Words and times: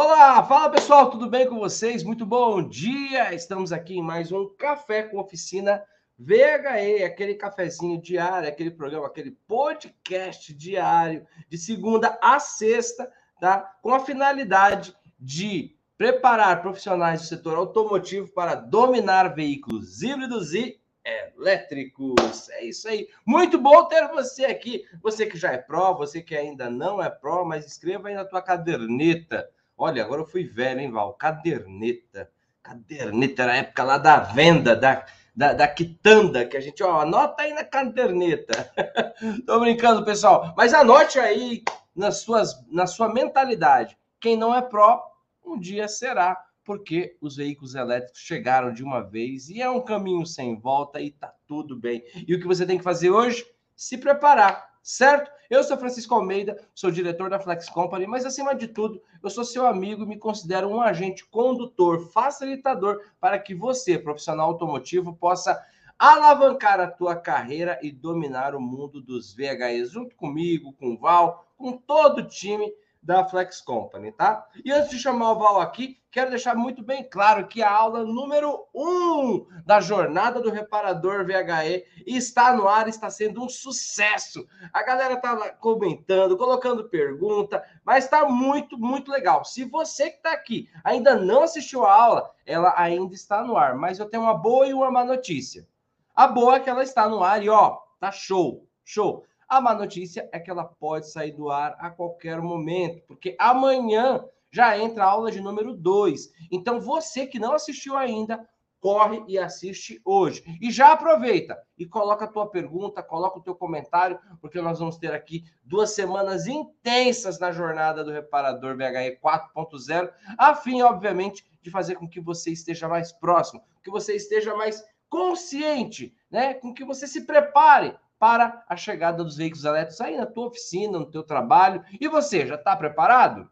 Olá, 0.00 0.44
fala 0.44 0.70
pessoal, 0.70 1.10
tudo 1.10 1.28
bem 1.28 1.48
com 1.48 1.58
vocês? 1.58 2.04
Muito 2.04 2.24
bom 2.24 2.62
dia! 2.62 3.34
Estamos 3.34 3.72
aqui 3.72 3.98
em 3.98 4.00
mais 4.00 4.30
um 4.30 4.48
Café 4.56 5.02
com 5.02 5.18
Oficina 5.18 5.82
VHE, 6.16 7.02
aquele 7.02 7.34
cafezinho 7.34 8.00
diário, 8.00 8.48
aquele 8.48 8.70
programa, 8.70 9.08
aquele 9.08 9.32
podcast 9.48 10.54
diário, 10.54 11.26
de 11.48 11.58
segunda 11.58 12.16
a 12.22 12.38
sexta, 12.38 13.10
tá? 13.40 13.74
Com 13.82 13.92
a 13.92 13.98
finalidade 13.98 14.94
de 15.18 15.76
preparar 15.96 16.62
profissionais 16.62 17.22
do 17.22 17.26
setor 17.26 17.56
automotivo 17.56 18.28
para 18.28 18.54
dominar 18.54 19.34
veículos 19.34 20.00
híbridos 20.00 20.54
e 20.54 20.80
elétricos. 21.04 22.48
É 22.50 22.64
isso 22.64 22.86
aí. 22.88 23.08
Muito 23.26 23.58
bom 23.58 23.84
ter 23.86 24.06
você 24.06 24.44
aqui. 24.44 24.84
Você 25.02 25.26
que 25.26 25.36
já 25.36 25.50
é 25.50 25.58
pró, 25.58 25.92
você 25.92 26.22
que 26.22 26.36
ainda 26.36 26.70
não 26.70 27.02
é 27.02 27.10
pró, 27.10 27.44
mas 27.44 27.66
escreva 27.66 28.06
aí 28.06 28.14
na 28.14 28.24
tua 28.24 28.40
caderneta. 28.40 29.50
Olha, 29.80 30.02
agora 30.02 30.22
eu 30.22 30.26
fui 30.26 30.42
velho, 30.42 30.80
hein, 30.80 30.90
Val? 30.90 31.14
Caderneta. 31.14 32.28
Caderneta 32.60 33.44
era 33.44 33.52
a 33.52 33.56
época 33.58 33.84
lá 33.84 33.96
da 33.96 34.18
venda, 34.18 34.74
da, 34.74 35.06
da, 35.34 35.52
da 35.52 35.68
quitanda, 35.68 36.44
que 36.44 36.56
a 36.56 36.60
gente, 36.60 36.82
ó, 36.82 37.00
anota 37.00 37.44
aí 37.44 37.54
na 37.54 37.62
caderneta. 37.62 38.72
Tô 39.46 39.60
brincando, 39.60 40.04
pessoal. 40.04 40.52
Mas 40.56 40.74
anote 40.74 41.20
aí 41.20 41.62
nas 41.94 42.22
suas, 42.22 42.60
na 42.68 42.88
sua 42.88 43.08
mentalidade. 43.08 43.96
Quem 44.20 44.36
não 44.36 44.52
é 44.52 44.60
pró, 44.60 45.00
um 45.44 45.56
dia 45.56 45.86
será 45.86 46.36
porque 46.64 47.16
os 47.20 47.36
veículos 47.36 47.76
elétricos 47.76 48.20
chegaram 48.20 48.72
de 48.72 48.82
uma 48.82 49.00
vez 49.00 49.48
e 49.48 49.62
é 49.62 49.70
um 49.70 49.80
caminho 49.80 50.26
sem 50.26 50.58
volta 50.58 51.00
e 51.00 51.12
tá 51.12 51.32
tudo 51.46 51.78
bem. 51.78 52.02
E 52.26 52.34
o 52.34 52.40
que 52.40 52.46
você 52.46 52.66
tem 52.66 52.76
que 52.76 52.84
fazer 52.84 53.10
hoje? 53.10 53.46
Se 53.76 53.96
preparar, 53.96 54.68
certo? 54.82 55.30
Eu 55.50 55.64
sou 55.64 55.78
Francisco 55.78 56.14
Almeida, 56.14 56.62
sou 56.74 56.90
diretor 56.90 57.30
da 57.30 57.40
Flex 57.40 57.70
Company, 57.70 58.06
mas 58.06 58.26
acima 58.26 58.54
de 58.54 58.68
tudo, 58.68 59.02
eu 59.22 59.30
sou 59.30 59.44
seu 59.44 59.66
amigo 59.66 60.02
e 60.02 60.06
me 60.06 60.18
considero 60.18 60.68
um 60.68 60.78
agente 60.78 61.24
condutor, 61.24 62.10
facilitador 62.10 63.00
para 63.18 63.38
que 63.38 63.54
você, 63.54 63.98
profissional 63.98 64.50
automotivo, 64.50 65.16
possa 65.16 65.58
alavancar 65.98 66.78
a 66.80 66.86
tua 66.86 67.16
carreira 67.16 67.78
e 67.82 67.90
dominar 67.90 68.54
o 68.54 68.60
mundo 68.60 69.00
dos 69.00 69.34
VHEs 69.34 69.90
junto 69.90 70.14
comigo, 70.16 70.74
com 70.74 70.92
o 70.92 70.98
Val, 70.98 71.50
com 71.56 71.72
todo 71.78 72.18
o 72.18 72.28
time 72.28 72.70
da 73.02 73.24
Flex 73.24 73.60
Company, 73.60 74.12
tá? 74.12 74.46
E 74.64 74.72
antes 74.72 74.90
de 74.90 74.98
chamar 74.98 75.32
o 75.32 75.38
Val 75.38 75.60
aqui, 75.60 75.98
quero 76.10 76.30
deixar 76.30 76.54
muito 76.54 76.82
bem 76.82 77.08
claro 77.08 77.46
que 77.46 77.62
a 77.62 77.70
aula 77.70 78.04
número 78.04 78.66
1 78.74 78.80
um 78.80 79.46
da 79.64 79.80
jornada 79.80 80.40
do 80.40 80.50
reparador 80.50 81.24
VHE 81.24 81.84
está 82.06 82.54
no 82.54 82.66
ar, 82.66 82.88
está 82.88 83.08
sendo 83.08 83.42
um 83.42 83.48
sucesso. 83.48 84.46
A 84.72 84.82
galera 84.82 85.16
tá 85.16 85.50
comentando, 85.50 86.36
colocando 86.36 86.88
pergunta, 86.88 87.62
mas 87.84 88.04
está 88.04 88.28
muito, 88.28 88.78
muito 88.78 89.10
legal. 89.10 89.44
Se 89.44 89.64
você 89.64 90.10
que 90.10 90.16
está 90.16 90.32
aqui 90.32 90.68
ainda 90.82 91.14
não 91.14 91.42
assistiu 91.42 91.84
a 91.84 91.92
aula, 91.92 92.30
ela 92.44 92.74
ainda 92.76 93.14
está 93.14 93.42
no 93.42 93.56
ar, 93.56 93.74
mas 93.74 93.98
eu 93.98 94.08
tenho 94.08 94.24
uma 94.24 94.34
boa 94.34 94.66
e 94.66 94.74
uma 94.74 94.90
má 94.90 95.04
notícia. 95.04 95.66
A 96.14 96.26
boa 96.26 96.56
é 96.56 96.60
que 96.60 96.68
ela 96.68 96.82
está 96.82 97.08
no 97.08 97.22
ar 97.22 97.42
e 97.42 97.48
ó, 97.48 97.78
tá 98.00 98.10
show, 98.10 98.66
show. 98.84 99.24
A 99.48 99.62
má 99.62 99.74
notícia 99.74 100.28
é 100.30 100.38
que 100.38 100.50
ela 100.50 100.64
pode 100.64 101.10
sair 101.10 101.32
do 101.32 101.50
ar 101.50 101.74
a 101.78 101.88
qualquer 101.88 102.40
momento, 102.42 103.02
porque 103.06 103.34
amanhã 103.38 104.22
já 104.52 104.78
entra 104.78 105.04
a 105.04 105.10
aula 105.10 105.30
de 105.30 105.40
número 105.40 105.74
2. 105.74 106.30
Então, 106.52 106.78
você 106.78 107.26
que 107.26 107.38
não 107.38 107.54
assistiu 107.54 107.96
ainda, 107.96 108.46
corre 108.78 109.24
e 109.26 109.38
assiste 109.38 110.00
hoje. 110.04 110.42
E 110.60 110.70
já 110.70 110.92
aproveita 110.92 111.58
e 111.78 111.86
coloca 111.86 112.26
a 112.26 112.28
tua 112.28 112.46
pergunta, 112.50 113.02
coloca 113.02 113.38
o 113.38 113.42
teu 113.42 113.54
comentário, 113.54 114.18
porque 114.40 114.60
nós 114.60 114.78
vamos 114.78 114.98
ter 114.98 115.12
aqui 115.12 115.44
duas 115.64 115.92
semanas 115.92 116.46
intensas 116.46 117.38
na 117.38 117.50
jornada 117.50 118.04
do 118.04 118.12
reparador 118.12 118.76
VHE 118.76 119.18
4.0, 119.18 120.12
a 120.36 120.54
fim, 120.54 120.82
obviamente, 120.82 121.44
de 121.62 121.70
fazer 121.70 121.94
com 121.94 122.08
que 122.08 122.20
você 122.20 122.50
esteja 122.50 122.86
mais 122.86 123.12
próximo, 123.12 123.62
que 123.82 123.90
você 123.90 124.14
esteja 124.14 124.54
mais 124.54 124.84
consciente, 125.08 126.14
né? 126.30 126.54
Com 126.54 126.74
que 126.74 126.84
você 126.84 127.06
se 127.06 127.24
prepare 127.24 127.96
para 128.18 128.64
a 128.68 128.76
chegada 128.76 129.22
dos 129.22 129.36
veículos 129.36 129.64
elétricos 129.64 130.00
aí 130.00 130.16
na 130.16 130.26
tua 130.26 130.48
oficina, 130.48 130.98
no 130.98 131.10
teu 131.10 131.22
trabalho. 131.22 131.84
E 132.00 132.08
você, 132.08 132.46
já 132.46 132.56
está 132.56 132.74
preparado? 132.76 133.48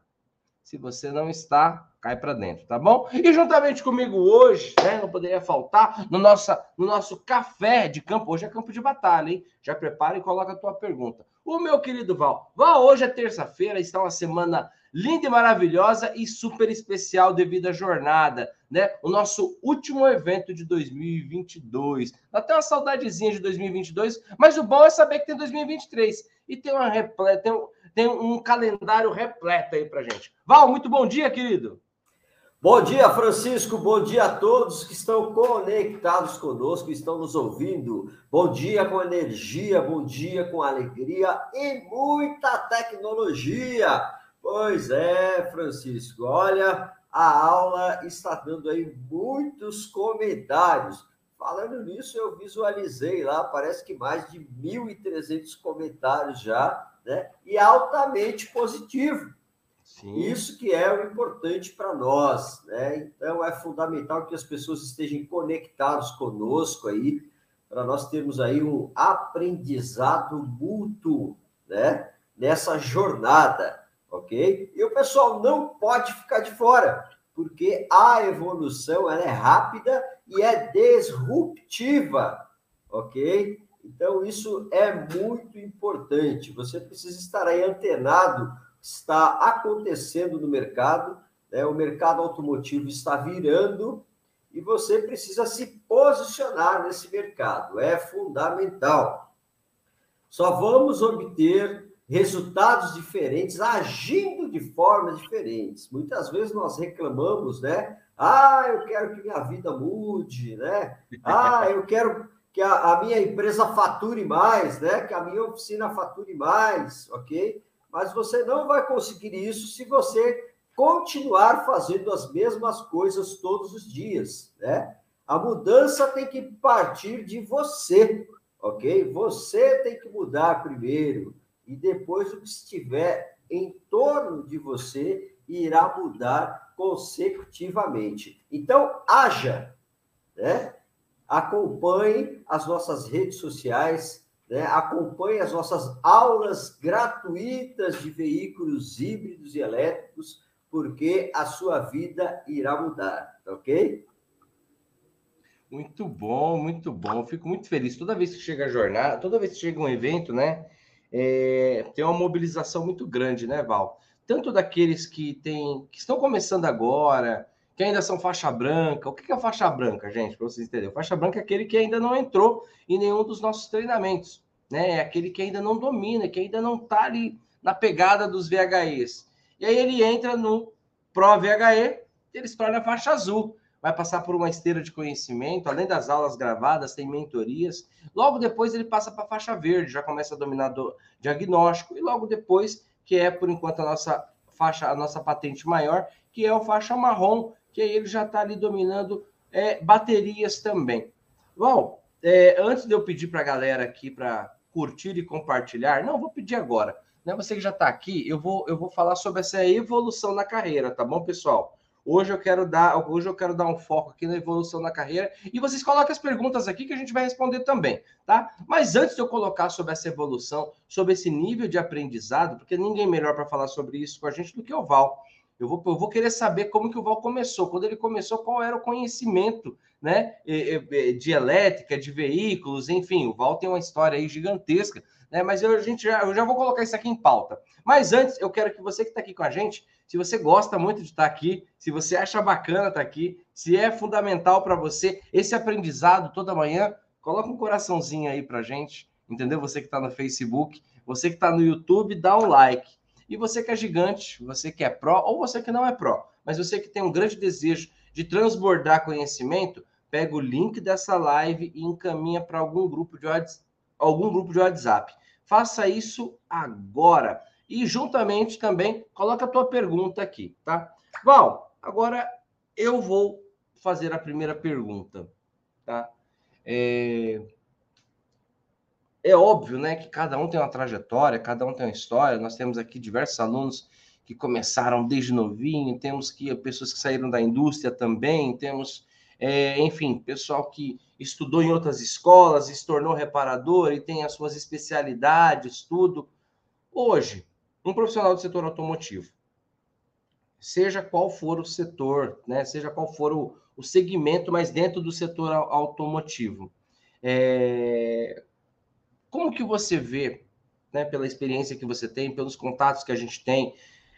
Se 0.63 0.77
você 0.77 1.13
não 1.13 1.31
está, 1.31 1.89
cai 2.01 2.17
para 2.17 2.33
dentro, 2.33 2.67
tá 2.67 2.79
bom? 2.79 3.09
E 3.13 3.33
juntamente 3.33 3.83
comigo 3.83 4.17
hoje, 4.17 4.75
né, 4.83 5.01
não 5.01 5.09
poderia 5.09 5.41
faltar, 5.41 6.07
no, 6.11 6.19
nossa, 6.19 6.65
no 6.77 6.87
nosso 6.87 7.17
café 7.19 7.89
de 7.89 8.01
campo, 8.01 8.33
hoje 8.33 8.45
é 8.45 8.49
campo 8.49 8.73
de 8.73 8.81
batalha, 8.81 9.31
hein? 9.31 9.45
Já 9.63 9.75
prepara 9.75 10.19
e 10.19 10.23
coloca 10.23 10.53
a 10.53 10.57
tua 10.57 10.75
pergunta. 10.75 11.25
O 11.45 11.61
meu 11.61 11.79
querido 11.81 12.17
Val, 12.17 12.53
Val, 12.57 12.85
hoje 12.85 13.05
é 13.05 13.09
terça-feira, 13.09 13.79
está 13.79 14.01
uma 14.01 14.11
semana 14.11 14.71
linda 14.97 15.27
e 15.27 15.31
maravilhosa 15.31 16.11
e 16.17 16.27
super 16.27 16.71
especial 16.71 17.35
devido 17.35 17.67
à 17.67 17.73
jornada, 17.73 18.51
né? 18.71 18.89
O 19.03 19.11
nosso 19.11 19.59
último 19.63 20.09
evento 20.09 20.55
de 20.55 20.65
2022. 20.65 22.13
Dá 22.33 22.39
até 22.39 22.55
uma 22.55 22.63
saudadezinha 22.63 23.31
de 23.31 23.39
2022, 23.41 24.19
mas 24.39 24.57
o 24.57 24.63
bom 24.63 24.87
é 24.87 24.89
saber 24.89 25.19
que 25.19 25.27
tem 25.27 25.37
2023 25.37 26.25
e 26.49 26.57
tem 26.57 26.73
uma 26.73 26.91
tem 26.91 27.53
um, 27.53 27.69
tem 27.95 28.09
um 28.09 28.39
calendário 28.39 29.11
repleto 29.11 29.77
aí 29.77 29.85
pra 29.85 30.03
gente. 30.03 30.33
Val, 30.47 30.67
muito 30.67 30.89
bom 30.89 31.07
dia, 31.07 31.29
querido. 31.29 31.79
Bom 32.59 32.81
dia, 32.81 33.11
Francisco. 33.11 33.77
Bom 33.77 34.03
dia 34.03 34.25
a 34.25 34.35
todos 34.35 34.83
que 34.85 34.95
estão 34.95 35.35
conectados 35.35 36.39
conosco, 36.39 36.91
estão 36.91 37.19
nos 37.19 37.35
ouvindo. 37.35 38.11
Bom 38.31 38.51
dia 38.51 38.83
com 38.87 39.03
energia, 39.03 39.83
bom 39.83 40.03
dia 40.07 40.51
com 40.51 40.63
alegria 40.63 41.39
e 41.53 41.83
muita 41.87 42.57
tecnologia. 42.61 44.16
Pois 44.49 44.91
é, 44.91 45.51
Francisco. 45.51 46.23
Olha, 46.23 46.93
a 47.11 47.47
aula 47.47 48.07
está 48.07 48.37
dando 48.37 48.71
aí 48.71 48.97
muitos 49.11 49.87
comentários. 49.87 51.05
Falando 51.37 51.83
nisso, 51.83 52.17
eu 52.17 52.39
visualizei 52.39 53.25
lá, 53.25 53.43
parece 53.43 53.85
que 53.85 53.95
mais 53.95 54.31
de 54.31 54.39
1.300 54.39 55.61
comentários 55.61 56.39
já, 56.39 56.93
né? 57.05 57.29
E 57.45 57.59
altamente 57.59 58.47
positivo. 58.53 59.35
Sim. 59.83 60.15
Isso 60.15 60.57
que 60.57 60.73
é 60.73 60.93
o 60.93 61.11
importante 61.11 61.73
para 61.73 61.93
nós, 61.93 62.65
né? 62.67 62.99
Então 62.99 63.45
é 63.45 63.51
fundamental 63.51 64.27
que 64.27 64.35
as 64.37 64.45
pessoas 64.45 64.81
estejam 64.81 65.27
conectadas 65.27 66.13
conosco 66.13 66.87
aí, 66.87 67.21
para 67.69 67.83
nós 67.83 68.09
termos 68.11 68.39
aí 68.39 68.63
um 68.63 68.93
aprendizado 68.95 70.39
mútuo, 70.39 71.37
né? 71.67 72.13
Nessa 72.39 72.79
jornada 72.79 73.85
ok? 74.11 74.73
E 74.75 74.85
o 74.85 74.93
pessoal 74.93 75.41
não 75.43 75.69
pode 75.69 76.13
ficar 76.15 76.41
de 76.41 76.51
fora, 76.53 77.09
porque 77.35 77.87
a 77.91 78.25
evolução 78.25 79.11
ela 79.11 79.23
é 79.23 79.31
rápida 79.31 80.03
e 80.27 80.43
é 80.43 80.71
disruptiva, 80.73 82.47
ok? 82.91 83.59
Então, 83.85 84.25
isso 84.25 84.69
é 84.73 84.93
muito 84.93 85.59
importante. 85.59 86.53
Você 86.53 86.81
precisa 86.81 87.19
estar 87.19 87.47
aí 87.47 87.63
antenado 87.63 88.53
está 88.87 89.31
acontecendo 89.41 90.41
no 90.41 90.47
mercado, 90.47 91.19
né? 91.51 91.67
o 91.67 91.75
mercado 91.75 92.23
automotivo 92.23 92.89
está 92.89 93.17
virando 93.17 94.07
e 94.53 94.61
você 94.61 95.03
precisa 95.03 95.45
se 95.45 95.67
posicionar 95.89 96.85
nesse 96.85 97.11
mercado. 97.11 97.81
É 97.81 97.99
fundamental. 97.99 99.35
Só 100.31 100.53
vamos 100.53 101.03
obter 101.03 101.86
resultados 102.09 102.95
diferentes, 102.95 103.61
agindo 103.61 104.51
de 104.51 104.61
formas 104.61 105.19
diferentes. 105.19 105.91
Muitas 105.91 106.31
vezes 106.31 106.55
nós 106.55 106.79
reclamamos, 106.79 107.61
né? 107.61 107.99
Ah, 108.17 108.65
eu 108.69 108.85
quero 108.87 109.15
que 109.15 109.23
minha 109.23 109.41
vida 109.41 109.73
mude, 109.73 110.57
né? 110.57 110.99
Ah, 111.25 111.69
eu 111.69 111.85
quero 111.85 112.29
que 112.53 112.63
a, 112.63 112.95
a, 112.95 113.05
minha 113.05 113.21
empresa 113.21 113.75
fature 113.75 114.25
mais, 114.25 114.81
né? 114.81 115.03
Que 115.07 115.13
a 115.13 115.23
minha 115.23 115.43
oficina 115.43 115.91
fature 115.91 116.33
mais, 116.35 117.11
ok? 117.11 117.63
Mas 117.93 118.15
você 118.15 118.45
não 118.45 118.69
vai 118.69 118.87
conseguir 118.87 119.35
isso 119.35 119.67
se 119.67 119.85
você 119.85 120.55
continuar 120.75 121.67
fazendo 121.67 122.13
as 122.13 122.33
mesmas 122.33 122.83
coisas 122.83 123.37
todos 123.39 123.75
os 123.75 123.93
dias, 123.93 124.55
né? 124.59 124.97
A 125.27 125.39
mudança 125.39 126.07
tem 126.07 126.27
que 126.27 126.41
partir 126.41 127.25
de 127.25 127.41
você, 127.41 128.29
ok? 128.63 129.13
Você 129.13 129.79
tem 129.81 129.99
que 129.99 130.09
mudar 130.09 130.63
primeiro 130.63 131.35
e 131.67 131.75
depois 131.75 132.33
o 132.33 132.41
que 132.41 132.47
estiver 132.47 133.39
em 133.51 133.73
torno 133.91 134.47
de 134.47 134.59
você 134.59 135.37
irá 135.49 135.97
mudar 135.99 136.75
consecutivamente. 136.77 138.45
Então, 138.51 139.03
haja, 139.09 139.75
né? 140.37 140.75
Acompanhe 141.27 142.43
as 142.47 142.67
nossas 142.67 143.09
redes 143.09 143.37
sociais, 143.37 144.27
né? 144.49 144.63
acompanhe 144.63 145.41
as 145.41 145.53
nossas 145.53 145.99
aulas 146.03 146.71
gratuitas 146.79 148.01
de 148.01 148.11
veículos 148.11 149.01
híbridos 149.01 149.57
e 149.57 149.61
elétricos, 149.61 150.45
porque 150.71 151.33
a 151.35 151.45
sua 151.47 151.81
vida 151.81 152.45
irá 152.47 152.81
mudar, 152.81 153.41
ok? 153.47 154.07
Muito 155.69 156.07
bom, 156.07 156.57
muito 156.63 156.93
bom. 156.93 157.27
Fico 157.27 157.49
muito 157.49 157.69
feliz. 157.69 157.97
Toda 157.97 158.15
vez 158.15 158.35
que 158.35 158.41
chega 158.41 158.67
a 158.67 158.69
jornada, 158.69 159.19
toda 159.19 159.39
vez 159.39 159.53
que 159.55 159.59
chega 159.59 159.81
um 159.81 159.89
evento, 159.89 160.33
né? 160.33 160.65
É, 161.13 161.85
tem 161.95 162.05
uma 162.05 162.17
mobilização 162.17 162.85
muito 162.85 163.07
grande, 163.07 163.47
né, 163.47 163.63
Val? 163.63 164.01
tanto 164.27 164.53
daqueles 164.53 165.07
que 165.07 165.35
têm, 165.35 165.87
que 165.91 165.99
estão 165.99 166.19
começando 166.19 166.65
agora, 166.65 167.49
que 167.77 167.85
ainda 167.85 168.03
são 168.03 168.19
faixa 168.19 168.51
branca. 168.51 169.09
O 169.09 169.13
que 169.13 169.33
é 169.33 169.39
faixa 169.39 169.71
branca, 169.71 170.11
gente, 170.11 170.37
para 170.37 170.49
vocês 170.49 170.67
entenderem? 170.67 170.93
Faixa 170.93 171.15
branca 171.15 171.39
é 171.39 171.43
aquele 171.43 171.65
que 171.65 171.77
ainda 171.77 172.01
não 172.01 172.17
entrou 172.17 172.67
em 172.89 172.99
nenhum 172.99 173.23
dos 173.23 173.41
nossos 173.41 173.69
treinamentos, 173.69 174.45
né? 174.71 174.93
É 174.93 175.01
aquele 175.01 175.31
que 175.31 175.43
ainda 175.43 175.61
não 175.61 175.79
domina, 175.79 176.29
que 176.29 176.41
ainda 176.41 176.61
não 176.61 176.75
está 176.75 177.05
ali 177.05 177.39
na 177.63 177.75
pegada 177.75 178.27
dos 178.27 178.49
VHEs. 178.49 179.31
E 179.61 179.65
aí 179.65 179.79
ele 179.79 180.03
entra 180.03 180.37
no 180.37 180.73
Pro 181.13 181.39
VHE, 181.39 182.01
ele 182.35 182.49
se 182.49 182.57
torna 182.57 182.83
faixa 182.83 183.13
azul. 183.13 183.57
Vai 183.87 183.95
passar 183.95 184.23
por 184.23 184.35
uma 184.35 184.51
esteira 184.51 184.83
de 184.83 184.91
conhecimento, 184.91 185.69
além 185.69 185.87
das 185.87 186.11
aulas 186.11 186.35
gravadas, 186.35 186.97
tem 186.97 187.09
mentorias. 187.09 187.89
Logo 188.17 188.37
depois 188.37 188.75
ele 188.75 188.83
passa 188.83 189.13
para 189.13 189.23
a 189.23 189.29
faixa 189.29 189.55
verde, 189.55 189.93
já 189.93 190.03
começa 190.03 190.35
a 190.35 190.37
dominar 190.37 190.71
do 190.71 190.93
diagnóstico, 191.21 191.97
e 191.97 192.01
logo 192.01 192.27
depois, 192.27 192.85
que 193.05 193.17
é 193.17 193.31
por 193.31 193.49
enquanto 193.49 193.79
a 193.79 193.85
nossa 193.85 194.29
faixa, 194.49 194.91
a 194.91 194.97
nossa 194.97 195.21
patente 195.21 195.69
maior, 195.69 196.09
que 196.33 196.45
é 196.45 196.53
o 196.53 196.65
faixa 196.65 196.97
marrom, 196.97 197.53
que 197.73 197.81
aí 197.81 197.93
ele 197.93 198.07
já 198.07 198.25
está 198.25 198.41
ali 198.41 198.57
dominando 198.57 199.25
é, 199.53 199.81
baterias 199.81 200.59
também. 200.59 201.13
Bom, 201.57 202.03
é, 202.21 202.57
antes 202.59 202.87
de 202.87 202.93
eu 202.93 203.05
pedir 203.05 203.29
para 203.29 203.43
a 203.43 203.45
galera 203.45 203.85
aqui 203.85 204.11
para 204.11 204.53
curtir 204.73 205.17
e 205.17 205.25
compartilhar, 205.25 206.03
não, 206.03 206.19
vou 206.19 206.31
pedir 206.31 206.57
agora. 206.57 206.99
Né? 207.25 207.37
Você 207.37 207.55
que 207.55 207.61
já 207.61 207.71
está 207.71 207.87
aqui, 207.87 208.29
eu 208.29 208.41
vou, 208.41 208.65
eu 208.67 208.77
vou 208.77 208.91
falar 208.91 209.15
sobre 209.15 209.43
essa 209.43 209.65
evolução 209.65 210.35
na 210.35 210.45
carreira, 210.45 210.91
tá 210.91 211.05
bom, 211.05 211.23
pessoal? 211.23 211.79
Hoje 212.09 212.33
eu 212.33 212.39
quero 212.39 212.65
dar, 212.65 213.11
hoje 213.11 213.29
eu 213.29 213.35
quero 213.35 213.53
dar 213.53 213.67
um 213.67 213.77
foco 213.77 214.11
aqui 214.11 214.29
na 214.29 214.37
evolução 214.37 214.81
na 214.81 214.93
carreira 214.93 215.33
e 215.53 215.59
vocês 215.59 215.83
coloquem 215.83 216.13
as 216.13 216.21
perguntas 216.21 216.69
aqui 216.69 216.85
que 216.85 216.93
a 216.93 216.97
gente 216.97 217.13
vai 217.13 217.25
responder 217.25 217.61
também, 217.61 218.01
tá? 218.25 218.49
Mas 218.69 218.95
antes 218.95 219.17
de 219.17 219.21
eu 219.21 219.27
colocar 219.27 219.69
sobre 219.71 219.93
essa 219.93 220.07
evolução, 220.07 220.71
sobre 220.87 221.15
esse 221.15 221.29
nível 221.29 221.67
de 221.67 221.77
aprendizado, 221.77 222.59
porque 222.59 222.79
ninguém 222.79 223.09
melhor 223.09 223.35
para 223.35 223.45
falar 223.45 223.67
sobre 223.67 223.99
isso 223.99 224.21
com 224.21 224.29
a 224.29 224.31
gente 224.31 224.55
do 224.55 224.63
que 224.63 224.73
o 224.73 224.85
Val. 224.85 225.21
Eu 225.59 225.67
vou, 225.67 225.83
eu 225.85 225.99
vou 225.99 226.09
querer 226.09 226.31
saber 226.31 226.67
como 226.67 226.91
que 226.91 226.99
o 226.99 227.03
Val 227.03 227.21
começou. 227.21 227.69
Quando 227.69 227.85
ele 227.85 227.97
começou, 227.97 228.39
qual 228.39 228.63
era 228.63 228.77
o 228.77 228.81
conhecimento 228.81 229.77
né, 230.01 230.37
de 231.19 231.33
elétrica, 231.33 231.99
de 231.99 232.13
veículos, 232.13 232.89
enfim. 232.89 233.27
O 233.27 233.35
Val 233.35 233.57
tem 233.57 233.69
uma 233.69 233.79
história 233.79 234.17
aí 234.17 234.29
gigantesca, 234.29 235.03
né? 235.31 235.43
Mas 235.43 235.63
eu, 235.63 235.75
a 235.75 235.81
gente 235.81 236.05
já, 236.05 236.23
eu 236.23 236.35
já 236.35 236.45
vou 236.45 236.55
colocar 236.55 236.83
isso 236.83 236.95
aqui 236.95 237.09
em 237.09 237.17
pauta. 237.17 237.59
Mas 237.85 238.13
antes, 238.13 238.39
eu 238.41 238.51
quero 238.51 238.73
que 238.75 238.83
você 238.83 239.03
que 239.03 239.11
está 239.11 239.21
aqui 239.21 239.35
com 239.35 239.43
a 239.43 239.51
gente, 239.51 239.85
se 240.07 240.17
você 240.17 240.39
gosta 240.39 240.79
muito 240.79 241.03
de 241.03 241.09
estar 241.09 241.27
aqui, 241.27 241.67
se 241.79 241.91
você 241.91 242.17
acha 242.17 242.41
bacana 242.41 242.89
estar 242.89 243.01
aqui, 243.01 243.41
se 243.53 243.77
é 243.77 243.91
fundamental 243.91 244.63
para 244.63 244.77
você 244.77 245.21
esse 245.33 245.55
aprendizado 245.55 246.33
toda 246.33 246.55
manhã, 246.55 246.95
coloca 247.21 247.49
um 247.49 247.57
coraçãozinho 247.57 248.31
aí 248.31 248.43
para 248.43 248.63
gente, 248.63 249.11
entendeu? 249.29 249.61
Você 249.61 249.81
que 249.81 249.87
está 249.87 250.01
no 250.01 250.11
Facebook, 250.11 250.81
você 251.05 251.29
que 251.29 251.35
está 251.35 251.51
no 251.51 251.63
YouTube, 251.63 252.15
dá 252.15 252.39
um 252.39 252.47
like. 252.47 252.89
E 253.29 253.37
você 253.37 253.63
que 253.63 253.73
é 253.73 253.77
gigante, 253.77 254.43
você 254.45 254.71
que 254.71 254.85
é 254.85 254.91
pró 254.91 255.23
ou 255.27 255.39
você 255.39 255.61
que 255.61 255.73
não 255.73 255.85
é 255.85 255.91
pró, 255.91 256.29
mas 256.45 256.59
você 256.59 256.79
que 256.79 256.89
tem 256.89 257.03
um 257.03 257.11
grande 257.11 257.37
desejo 257.37 257.91
de 258.13 258.23
transbordar 258.23 259.05
conhecimento, 259.05 259.85
pega 260.09 260.35
o 260.35 260.41
link 260.41 260.81
dessa 260.81 261.17
live 261.17 261.73
e 261.75 261.83
encaminha 261.83 262.41
para 262.41 262.61
algum 262.61 262.89
grupo 262.89 263.19
de 263.19 263.27
algum 263.99 264.31
grupo 264.31 264.53
de 264.53 264.61
WhatsApp. 264.61 265.13
Faça 265.45 265.89
isso 265.89 266.39
agora. 266.49 267.43
E 267.69 267.87
juntamente 267.87 268.59
também 268.59 269.05
coloca 269.13 269.45
a 269.45 269.49
tua 269.49 269.69
pergunta 269.69 270.23
aqui, 270.23 270.57
tá? 270.65 270.93
Val, 271.25 271.77
agora 271.83 272.29
eu 272.77 273.01
vou 273.01 273.43
fazer 273.83 274.13
a 274.13 274.19
primeira 274.19 274.55
pergunta, 274.55 275.29
tá? 275.85 276.09
É 276.65 277.41
é 279.27 279.35
óbvio, 279.35 279.77
né, 279.77 279.97
que 279.97 280.09
cada 280.09 280.39
um 280.39 280.49
tem 280.49 280.61
uma 280.61 280.69
trajetória, 280.69 281.37
cada 281.37 281.67
um 281.67 281.75
tem 281.75 281.85
uma 281.85 281.93
história. 281.93 282.39
Nós 282.39 282.55
temos 282.55 282.79
aqui 282.79 282.97
diversos 282.97 283.41
alunos 283.41 283.89
que 284.25 284.37
começaram 284.37 285.05
desde 285.05 285.33
novinho, 285.33 285.99
temos 285.99 286.31
que 286.31 286.55
pessoas 286.55 286.93
que 286.93 286.99
saíram 287.01 287.29
da 287.29 287.41
indústria 287.41 287.91
também, 287.91 288.57
temos, 288.57 289.05
é, 289.37 289.81
enfim, 289.81 290.21
pessoal 290.21 290.71
que 290.71 291.01
estudou 291.19 291.61
em 291.61 291.73
outras 291.73 292.01
escolas, 292.01 292.67
se 292.67 292.87
tornou 292.87 293.15
reparador 293.15 293.93
e 293.93 294.01
tem 294.01 294.23
as 294.23 294.33
suas 294.33 294.55
especialidades, 294.55 295.83
tudo. 295.83 296.29
Hoje, 296.93 297.45
um 297.91 297.95
profissional 297.95 298.35
do 298.35 298.41
setor 298.41 298.65
automotivo, 298.65 299.31
seja 300.59 301.03
qual 301.03 301.31
for 301.31 301.61
o 301.61 301.65
setor, 301.65 302.41
né, 302.47 302.65
seja 302.65 302.91
qual 302.91 303.13
for 303.13 303.33
o, 303.33 303.57
o 303.77 303.83
segmento, 303.83 304.51
mas 304.51 304.71
dentro 304.71 305.01
do 305.01 305.13
setor 305.13 305.53
automotivo, 305.53 306.73
é, 307.23 308.43
como 309.31 309.53
que 309.53 309.63
você 309.63 309.99
vê, 309.99 310.45
né, 310.93 311.05
pela 311.05 311.27
experiência 311.27 311.77
que 311.77 311.85
você 311.85 312.09
tem, 312.09 312.35
pelos 312.35 312.57
contatos 312.57 313.05
que 313.05 313.13
a 313.13 313.17
gente 313.17 313.45
tem, 313.45 313.75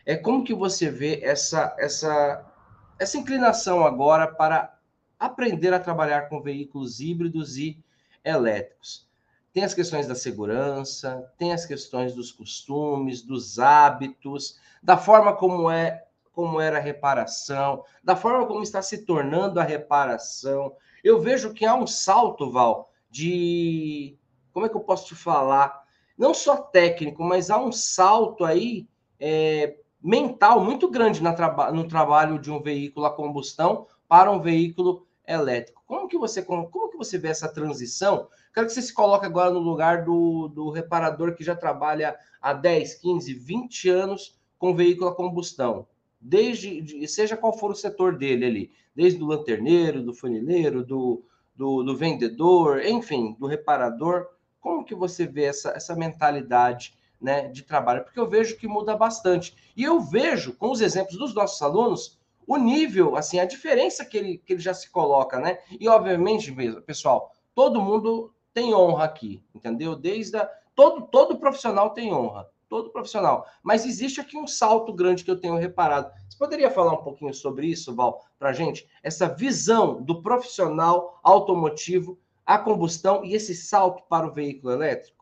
é 0.07 0.17
como 0.17 0.45
que 0.45 0.55
você 0.55 0.91
vê 0.91 1.21
essa 1.23 1.75
essa 1.79 2.55
essa 2.99 3.19
inclinação 3.19 3.85
agora 3.85 4.27
para 4.27 4.79
aprender 5.19 5.73
a 5.73 5.81
trabalhar 5.81 6.29
com 6.29 6.41
veículos 6.41 7.01
híbridos 7.01 7.57
e 7.57 7.83
elétricos? 8.25 9.08
Tem 9.53 9.65
as 9.65 9.75
questões 9.75 10.07
da 10.07 10.15
segurança, 10.15 11.33
tem 11.37 11.53
as 11.53 11.65
questões 11.67 12.15
dos 12.15 12.31
costumes, 12.31 13.23
dos 13.23 13.59
hábitos, 13.59 14.59
da 14.83 14.97
forma 14.97 15.35
como 15.35 15.71
é 15.71 16.05
como 16.33 16.61
era 16.61 16.79
a 16.79 16.81
reparação, 16.81 17.83
da 18.05 18.15
forma 18.15 18.47
como 18.47 18.63
está 18.63 18.81
se 18.81 19.05
tornando 19.05 19.59
a 19.59 19.65
reparação. 19.65 20.73
Eu 21.03 21.21
vejo 21.21 21.53
que 21.53 21.67
há 21.67 21.75
um 21.75 21.85
salto, 21.85 22.53
Val, 22.53 22.93
de 23.11 24.17
como 24.53 24.65
é 24.65 24.69
que 24.69 24.77
eu 24.77 24.81
posso 24.81 25.07
te 25.07 25.17
falar? 25.17 25.83
Não 26.17 26.33
só 26.33 26.57
técnico, 26.57 27.25
mas 27.25 27.51
há 27.51 27.59
um 27.59 27.73
salto 27.73 28.45
aí 28.45 28.87
é, 29.19 29.79
mental 30.01 30.65
muito 30.65 30.89
grande 30.89 31.21
traba 31.35 31.73
no 31.73 31.89
trabalho 31.89 32.39
de 32.39 32.53
um 32.53 32.63
veículo 32.63 33.07
a 33.07 33.11
combustão 33.11 33.89
para 34.07 34.31
um 34.31 34.41
veículo 34.41 35.08
elétrico. 35.29 35.83
Como 35.87 36.09
que 36.09 36.17
você 36.17 36.43
como, 36.43 36.69
que 36.69 36.97
você 36.97 37.19
vê 37.19 37.29
essa 37.29 37.49
transição? 37.49 38.29
Quero 38.55 38.67
que 38.67 38.73
você 38.73 38.83
se 38.83 38.95
coloque 38.95 39.27
agora 39.27 39.51
no 39.51 39.61
lugar 39.61 40.05
do, 40.05 40.49
do 40.49 40.71
reparador 40.71 41.35
que 41.35 41.45
já 41.45 41.55
trabalha 41.55 42.17
há 42.41 42.53
10, 42.53 42.95
15, 42.95 43.35
20 43.35 43.89
anos 43.91 44.39
com 44.59 44.75
veículo 44.75 45.11
a 45.11 45.15
combustão. 45.15 45.87
Desde, 46.21 47.07
seja 47.07 47.37
qual 47.37 47.57
for 47.57 47.71
o 47.71 47.77
setor 47.77 48.17
dele 48.17 48.45
ali, 48.45 48.71
desde 48.95 49.23
o 49.23 49.27
lanterneiro, 49.27 50.03
do 50.03 50.13
funileiro, 50.13 50.85
do, 50.85 51.23
do, 51.55 51.85
do 51.85 51.97
vendedor, 51.97 52.85
enfim, 52.85 53.37
do 53.39 53.47
reparador. 53.47 54.27
Como 54.61 54.85
que 54.85 54.95
você 54.95 55.27
vê 55.27 55.45
essa, 55.45 55.71
essa 55.71 55.95
mentalidade 55.95 56.99
né, 57.21 57.47
de 57.49 57.63
trabalho? 57.63 58.03
Porque 58.03 58.19
eu 58.19 58.29
vejo 58.29 58.57
que 58.57 58.67
muda 58.67 58.97
bastante. 58.97 59.55
E 59.77 59.85
eu 59.85 60.01
vejo, 60.01 60.57
com 60.57 60.73
os 60.73 60.81
exemplos 60.81 61.17
dos 61.17 61.33
nossos 61.33 61.63
alunos, 61.63 62.18
o 62.49 62.57
nível, 62.57 63.15
assim, 63.15 63.39
a 63.39 63.45
diferença 63.45 64.07
que 64.07 64.17
ele, 64.17 64.39
que 64.39 64.55
ele 64.55 64.61
já 64.61 64.73
se 64.73 64.91
coloca, 64.91 65.39
né? 65.39 65.59
E, 65.79 65.87
obviamente, 65.87 66.51
pessoal, 66.87 67.31
todo 67.55 67.83
mundo 67.83 68.33
tem 68.55 68.75
honra 68.75 69.05
aqui, 69.05 69.45
entendeu? 69.55 69.95
Desde 69.95 70.39
a, 70.39 70.51
todo, 70.75 71.03
todo 71.03 71.39
profissional 71.39 71.91
tem 71.91 72.11
honra, 72.11 72.49
todo 72.67 72.89
profissional. 72.89 73.47
Mas 73.63 73.85
existe 73.85 74.19
aqui 74.19 74.39
um 74.39 74.47
salto 74.47 74.95
grande 74.95 75.25
que 75.25 75.31
eu 75.31 75.39
tenho 75.39 75.57
reparado. 75.57 76.11
Você 76.27 76.39
poderia 76.39 76.71
falar 76.71 76.95
um 76.95 77.05
pouquinho 77.05 77.35
sobre 77.35 77.67
isso, 77.67 77.95
Val, 77.95 78.25
para 78.39 78.55
gente? 78.55 78.89
Essa 79.03 79.29
visão 79.29 80.03
do 80.03 80.23
profissional 80.23 81.21
automotivo 81.23 82.19
a 82.47 82.57
combustão 82.57 83.27
e 83.27 83.35
esse 83.35 83.55
salto 83.55 84.05
para 84.09 84.27
o 84.27 84.33
veículo 84.33 84.73
elétrico? 84.73 85.18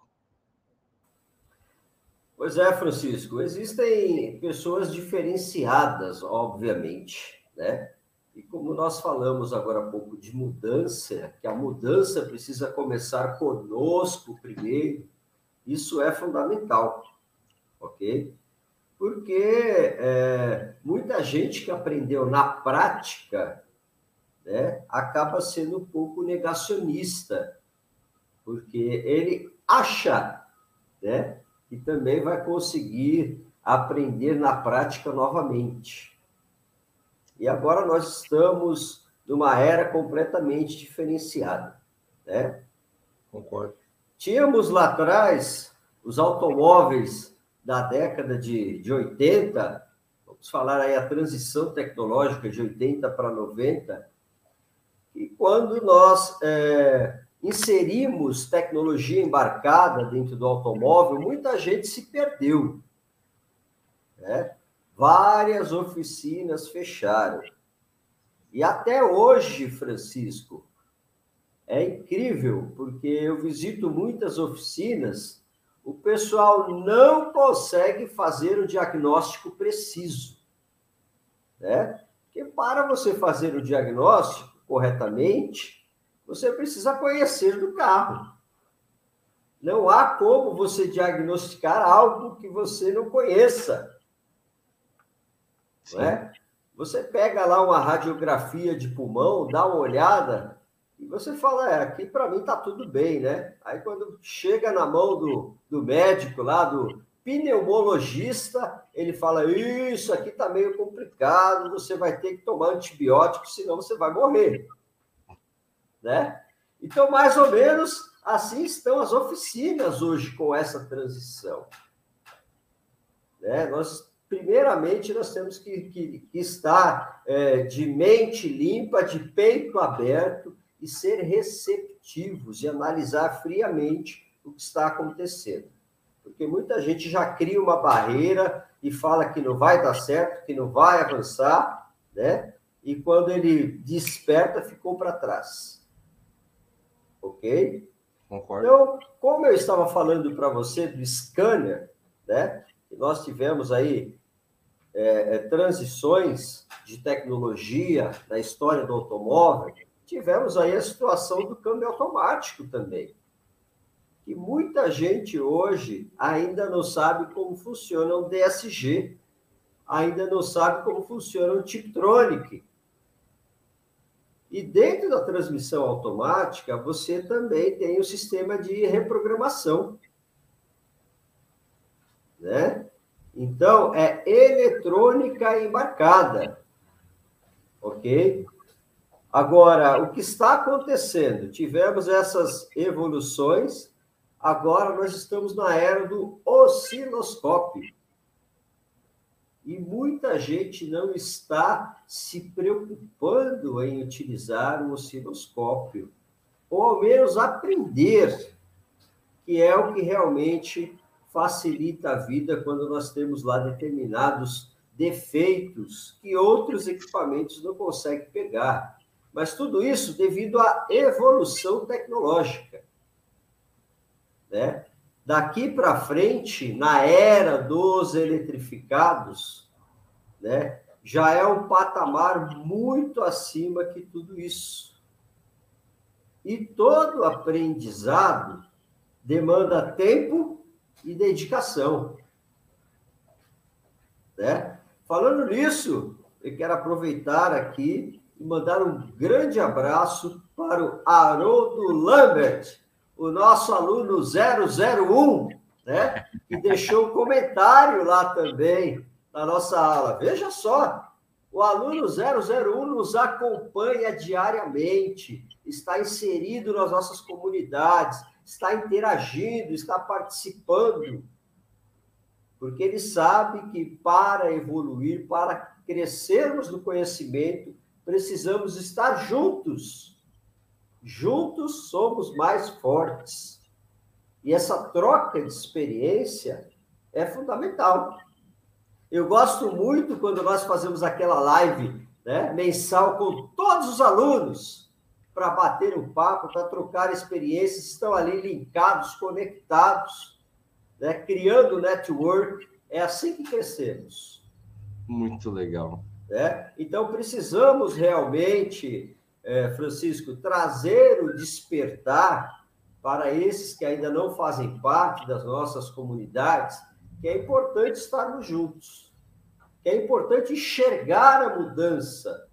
Pois 2.37 2.59
é, 2.59 2.71
Francisco. 2.75 3.41
Existem 3.41 4.39
pessoas 4.39 4.93
diferenciadas, 4.93 6.23
obviamente, 6.23 7.43
né? 7.57 7.93
E 8.35 8.43
como 8.43 8.75
nós 8.75 9.01
falamos 9.01 9.55
agora 9.55 9.79
há 9.79 9.91
pouco 9.91 10.19
de 10.19 10.37
mudança, 10.37 11.33
que 11.41 11.47
a 11.47 11.55
mudança 11.55 12.21
precisa 12.27 12.71
começar 12.71 13.39
conosco 13.39 14.39
primeiro, 14.43 15.09
isso 15.67 16.03
é 16.03 16.13
fundamental, 16.13 17.03
ok? 17.81 18.35
Porque 18.99 19.33
é, 19.33 20.77
muita 20.85 21.25
gente 21.25 21.65
que 21.65 21.71
aprendeu 21.71 22.27
na 22.27 22.45
prática 22.45 23.65
né, 24.45 24.85
acaba 24.87 25.41
sendo 25.41 25.79
um 25.79 25.85
pouco 25.87 26.23
negacionista, 26.23 27.59
porque 28.45 28.77
ele 28.77 29.51
acha 29.67 30.45
né, 31.03 31.41
que 31.69 31.77
também 31.77 32.23
vai 32.23 32.45
conseguir 32.45 33.45
aprender 33.63 34.35
na 34.35 34.57
prática 34.57 35.13
novamente. 35.13 36.17
E 37.39 37.49
agora 37.49 37.85
nós 37.85 38.23
estamos 38.23 39.07
numa 39.27 39.59
era 39.59 39.87
completamente 39.91 40.77
diferenciada. 40.77 41.81
Né? 42.25 42.63
Concordo. 43.31 43.75
Tínhamos 44.17 44.71
lá 44.71 44.87
atrás 44.87 45.75
os 46.03 46.19
automóveis 46.19 47.37
da 47.65 47.83
década 47.83 48.39
de, 48.39 48.79
de 48.79 48.93
80, 48.93 49.85
vamos 50.25 50.49
falar 50.49 50.81
aí 50.81 50.95
a 50.95 51.07
transição 51.07 51.75
tecnológica 51.75 52.49
de 52.49 52.63
80 52.63 53.11
para 53.11 53.31
90, 53.31 54.09
e 55.13 55.29
quando 55.31 55.85
nós 55.85 56.41
é, 56.43 57.25
inserimos 57.47 58.49
tecnologia 58.49 59.23
embarcada 59.23 60.05
dentro 60.05 60.37
do 60.37 60.47
automóvel, 60.47 61.21
muita 61.21 61.59
gente 61.59 61.87
se 61.87 62.03
perdeu. 62.07 62.81
Né? 64.19 64.57
várias 64.97 65.73
oficinas 65.73 66.69
fecharam. 66.69 67.43
E 68.51 68.63
até 68.63 69.05
hoje, 69.05 69.71
Francisco, 69.71 70.67
é 71.67 71.83
incrível, 71.83 72.73
porque 72.75 73.07
eu 73.07 73.41
visito 73.41 73.91
muitas 73.91 74.39
oficinas, 74.39 75.45
o 75.85 75.93
pessoal 75.93 76.71
não 76.81 77.33
consegue 77.33 78.07
fazer 78.07 78.59
o 78.59 78.67
diagnóstico 78.67 79.51
preciso. 79.51 80.39
Né? 81.61 82.01
Porque 82.25 82.45
para 82.45 82.87
você 82.89 83.15
fazer 83.15 83.55
o 83.55 83.63
diagnóstico 83.63 84.57
corretamente, 84.67 85.76
você 86.27 86.53
precisa 86.53 86.95
conhecer 86.95 87.59
do 87.59 87.73
carro. 87.73 88.35
Não 89.63 89.89
há 89.89 90.07
como 90.15 90.55
você 90.55 90.87
diagnosticar 90.87 91.83
algo 91.83 92.37
que 92.37 92.49
você 92.49 92.93
não 92.93 93.09
conheça. 93.11 93.97
Não 95.93 96.03
é? 96.03 96.33
Você 96.75 97.03
pega 97.03 97.47
lá 97.47 97.63
uma 97.63 97.79
radiografia 97.79 98.77
de 98.77 98.89
pulmão, 98.89 99.47
dá 99.49 99.65
uma 99.67 99.77
olhada 99.77 100.57
e 100.99 101.07
você 101.07 101.35
fala, 101.37 101.71
é, 101.71 101.83
aqui 101.83 102.07
para 102.07 102.29
mim 102.29 102.43
tá 102.43 102.57
tudo 102.57 102.89
bem, 102.89 103.21
né? 103.21 103.55
Aí 103.65 103.81
quando 103.81 104.19
chega 104.23 104.73
na 104.73 104.87
mão 104.87 105.19
do, 105.19 105.55
do 105.71 105.83
médico 105.83 106.43
lá, 106.43 106.65
do 106.65 107.03
pneumologista, 107.25 108.85
ele 108.95 109.13
fala, 109.13 109.45
isso 109.51 110.13
aqui 110.13 110.31
tá 110.31 110.49
meio 110.49 110.77
complicado, 110.77 111.71
você 111.71 111.97
vai 111.97 112.19
ter 112.19 112.37
que 112.37 112.45
tomar 112.45 112.75
antibiótico, 112.75 113.49
senão 113.49 113.77
você 113.77 113.97
vai 113.97 114.13
morrer. 114.13 114.67
Né? 116.03 116.41
Então, 116.81 117.11
mais 117.11 117.37
ou 117.37 117.51
menos 117.51 118.15
assim 118.25 118.65
estão 118.65 119.01
as 119.01 119.13
oficinas 119.13 120.03
hoje 120.03 120.35
com 120.37 120.55
essa 120.55 120.85
transição. 120.85 121.67
Né? 123.41 123.67
Nós 123.67 124.11
primeiramente, 124.29 125.15
nós 125.15 125.33
temos 125.33 125.59
que, 125.59 125.83
que, 125.83 126.19
que 126.31 126.39
estar 126.39 127.23
é, 127.27 127.63
de 127.63 127.87
mente 127.87 128.49
limpa, 128.49 129.03
de 129.03 129.19
peito 129.19 129.79
aberto 129.79 130.57
e 130.81 130.89
ser 130.89 131.23
receptivos 131.23 132.63
e 132.63 132.69
analisar 132.69 133.43
friamente 133.43 134.27
o 134.45 134.53
que 134.53 134.61
está 134.61 134.87
acontecendo. 134.87 135.69
Porque 136.23 136.47
muita 136.47 136.81
gente 136.83 137.09
já 137.09 137.33
cria 137.35 137.63
uma 137.63 137.81
barreira 137.81 138.69
e 138.83 138.91
fala 138.91 139.29
que 139.29 139.41
não 139.41 139.57
vai 139.57 139.83
dar 139.83 139.95
certo, 139.95 140.45
que 140.45 140.55
não 140.55 140.71
vai 140.71 141.01
avançar, 141.01 141.93
né? 142.13 142.55
E 142.83 142.95
quando 142.95 143.31
ele 143.31 143.79
desperta, 143.79 144.63
ficou 144.63 144.97
para 144.97 145.13
trás. 145.13 145.76
Ok? 147.29 147.89
Concordo. 148.29 148.67
Então, 148.67 148.99
como 149.21 149.47
eu 149.47 149.55
estava 149.55 149.87
falando 149.89 150.35
para 150.35 150.49
você 150.49 150.87
do 150.87 151.05
scanner, 151.05 151.91
né? 152.27 152.65
nós 152.91 153.25
tivemos 153.25 153.71
aí 153.71 154.19
é, 154.95 155.35
é, 155.35 155.39
transições 155.39 156.67
de 156.85 156.99
tecnologia 156.99 158.11
na 158.29 158.39
história 158.39 158.87
do 158.87 158.95
automóvel, 158.95 159.75
tivemos 160.05 160.57
aí 160.57 160.75
a 160.75 160.81
situação 160.81 161.45
do 161.45 161.57
câmbio 161.57 161.89
automático 161.89 162.67
também. 162.67 163.15
E 164.27 164.35
muita 164.35 164.91
gente 164.91 165.39
hoje 165.39 166.11
ainda 166.19 166.69
não 166.69 166.83
sabe 166.83 167.33
como 167.33 167.55
funciona 167.57 168.15
o 168.17 168.29
DSG, 168.29 169.19
ainda 169.87 170.27
não 170.27 170.43
sabe 170.43 170.85
como 170.85 171.03
funciona 171.03 171.53
o 171.53 171.63
Tiptronic. 171.63 172.65
E 174.51 174.63
dentro 174.63 175.11
da 175.11 175.25
transmissão 175.25 175.85
automática, 175.85 176.77
você 176.77 177.21
também 177.23 177.77
tem 177.77 177.99
o 178.01 178.05
sistema 178.05 178.57
de 178.57 178.87
reprogramação 178.87 179.99
né? 182.39 182.87
Então, 183.35 183.95
é 183.95 184.23
eletrônica 184.27 185.61
embarcada, 185.61 186.59
ok? 187.83 188.47
Agora, 189.31 190.03
o 190.03 190.13
que 190.13 190.21
está 190.21 190.55
acontecendo? 190.55 191.51
Tivemos 191.51 192.09
essas 192.09 192.69
evoluções, 192.75 193.93
agora 194.41 194.95
nós 194.97 195.15
estamos 195.15 195.55
na 195.55 195.75
era 195.75 196.07
do 196.07 196.41
osciloscópio. 196.45 197.93
E 199.67 199.81
muita 199.81 200.39
gente 200.39 200.87
não 200.87 201.13
está 201.13 202.01
se 202.07 202.41
preocupando 202.51 203.83
em 203.83 204.01
utilizar 204.01 204.81
o 204.81 204.93
osciloscópio, 204.93 206.13
ou 206.71 206.83
ao 206.83 207.01
menos 207.01 207.37
aprender, 207.37 208.55
que 209.45 209.61
é 209.61 209.77
o 209.77 209.93
que 209.93 210.03
realmente 210.03 210.97
facilita 211.33 212.11
a 212.11 212.17
vida 212.17 212.63
quando 212.63 212.89
nós 212.89 213.13
temos 213.13 213.43
lá 213.43 213.59
determinados 213.59 214.73
defeitos 214.95 216.17
que 216.23 216.37
outros 216.37 216.87
equipamentos 216.87 217.63
não 217.63 217.75
conseguem 217.75 218.31
pegar. 218.31 218.99
Mas 219.33 219.55
tudo 219.55 219.83
isso 219.83 220.17
devido 220.17 220.61
à 220.61 220.87
evolução 220.89 221.85
tecnológica. 221.85 222.83
Né? 224.49 224.86
Daqui 225.27 225.69
para 225.69 226.01
frente, 226.01 226.73
na 226.73 227.03
era 227.03 227.59
dos 227.59 228.15
eletrificados, 228.15 229.69
né, 230.41 230.81
já 231.03 231.33
é 231.33 231.45
um 231.45 231.67
patamar 231.67 232.57
muito 232.57 233.21
acima 233.23 233.85
que 233.85 234.03
tudo 234.03 234.39
isso. 234.39 234.95
E 236.45 236.65
todo 236.65 237.25
aprendizado 237.25 238.65
demanda 239.25 239.91
tempo 239.91 240.65
e 241.05 241.13
dedicação. 241.13 242.17
Né? 244.39 244.79
Falando 245.09 245.47
nisso, 245.47 246.17
eu 246.41 246.57
quero 246.57 246.73
aproveitar 246.73 247.53
aqui 247.53 248.23
e 248.39 248.45
mandar 248.45 248.81
um 248.81 249.11
grande 249.17 249.59
abraço 249.59 250.41
para 250.57 250.85
o 250.85 251.01
Haroldo 251.05 251.93
Lambert, 251.93 252.81
o 253.17 253.31
nosso 253.31 253.73
aluno 253.73 254.21
001, 254.21 255.49
né? 255.85 256.27
que 256.49 256.57
deixou 256.61 257.07
um 257.07 257.11
comentário 257.11 258.05
lá 258.05 258.35
também 258.35 259.05
na 259.33 259.47
nossa 259.47 259.81
aula. 259.81 260.19
Veja 260.19 260.51
só, 260.51 261.13
o 261.51 261.63
aluno 261.63 262.07
001 262.07 262.87
nos 262.87 263.15
acompanha 263.15 264.15
diariamente, 264.15 265.47
está 265.65 265.99
inserido 265.99 266.73
nas 266.73 266.91
nossas 266.91 267.21
comunidades, 267.21 268.21
está 268.45 268.75
interagindo, 268.75 269.73
está 269.73 269.99
participando, 269.99 271.25
porque 272.59 272.83
ele 272.83 272.99
sabe 272.99 273.71
que 273.71 273.85
para 273.85 274.53
evoluir, 274.53 275.27
para 275.27 275.77
crescermos 275.87 276.71
no 276.71 276.81
conhecimento, 276.81 277.75
precisamos 278.05 278.77
estar 278.77 279.27
juntos. 279.27 280.16
Juntos 281.07 281.89
somos 281.89 282.35
mais 282.35 282.69
fortes. 282.69 283.61
E 284.43 284.53
essa 284.53 284.89
troca 284.89 285.41
de 285.41 285.47
experiência 285.47 286.69
é 287.13 287.25
fundamental. 287.25 288.19
Eu 289.09 289.29
gosto 289.29 289.71
muito 289.71 290.19
quando 290.19 290.43
nós 290.43 290.65
fazemos 290.65 291.05
aquela 291.05 291.39
live 291.39 292.05
né, 292.25 292.53
mensal 292.53 293.17
com 293.19 293.47
todos 293.55 293.89
os 293.89 294.01
alunos 294.01 294.93
para 295.33 295.51
bater 295.51 295.97
um 295.97 296.13
papo, 296.13 296.53
para 296.53 296.65
trocar 296.65 297.13
experiências, 297.13 297.87
estão 297.87 298.13
ali 298.13 298.41
linkados, 298.41 299.15
conectados, 299.15 300.43
né? 300.99 301.15
criando 301.15 301.81
network. 301.81 302.67
É 302.91 303.01
assim 303.01 303.37
que 303.37 303.45
crescemos. 303.45 304.45
Muito 305.07 305.53
legal. 305.53 306.03
É? 306.29 306.73
Então, 306.77 307.13
precisamos 307.13 307.95
realmente, 307.95 309.16
é, 309.47 309.71
Francisco, 309.71 310.37
trazer 310.37 311.23
o 311.23 311.37
despertar 311.37 312.67
para 313.01 313.33
esses 313.33 313.77
que 313.77 313.85
ainda 313.85 314.11
não 314.11 314.35
fazem 314.35 314.79
parte 314.81 315.27
das 315.29 315.45
nossas 315.45 315.89
comunidades, 315.89 316.77
que 317.21 317.29
é 317.29 317.39
importante 317.39 317.95
estarmos 317.95 318.45
juntos, 318.45 319.15
que 319.83 319.89
é 319.89 320.05
importante 320.05 320.53
enxergar 320.53 321.43
a 321.43 321.59
mudança, 321.61 322.49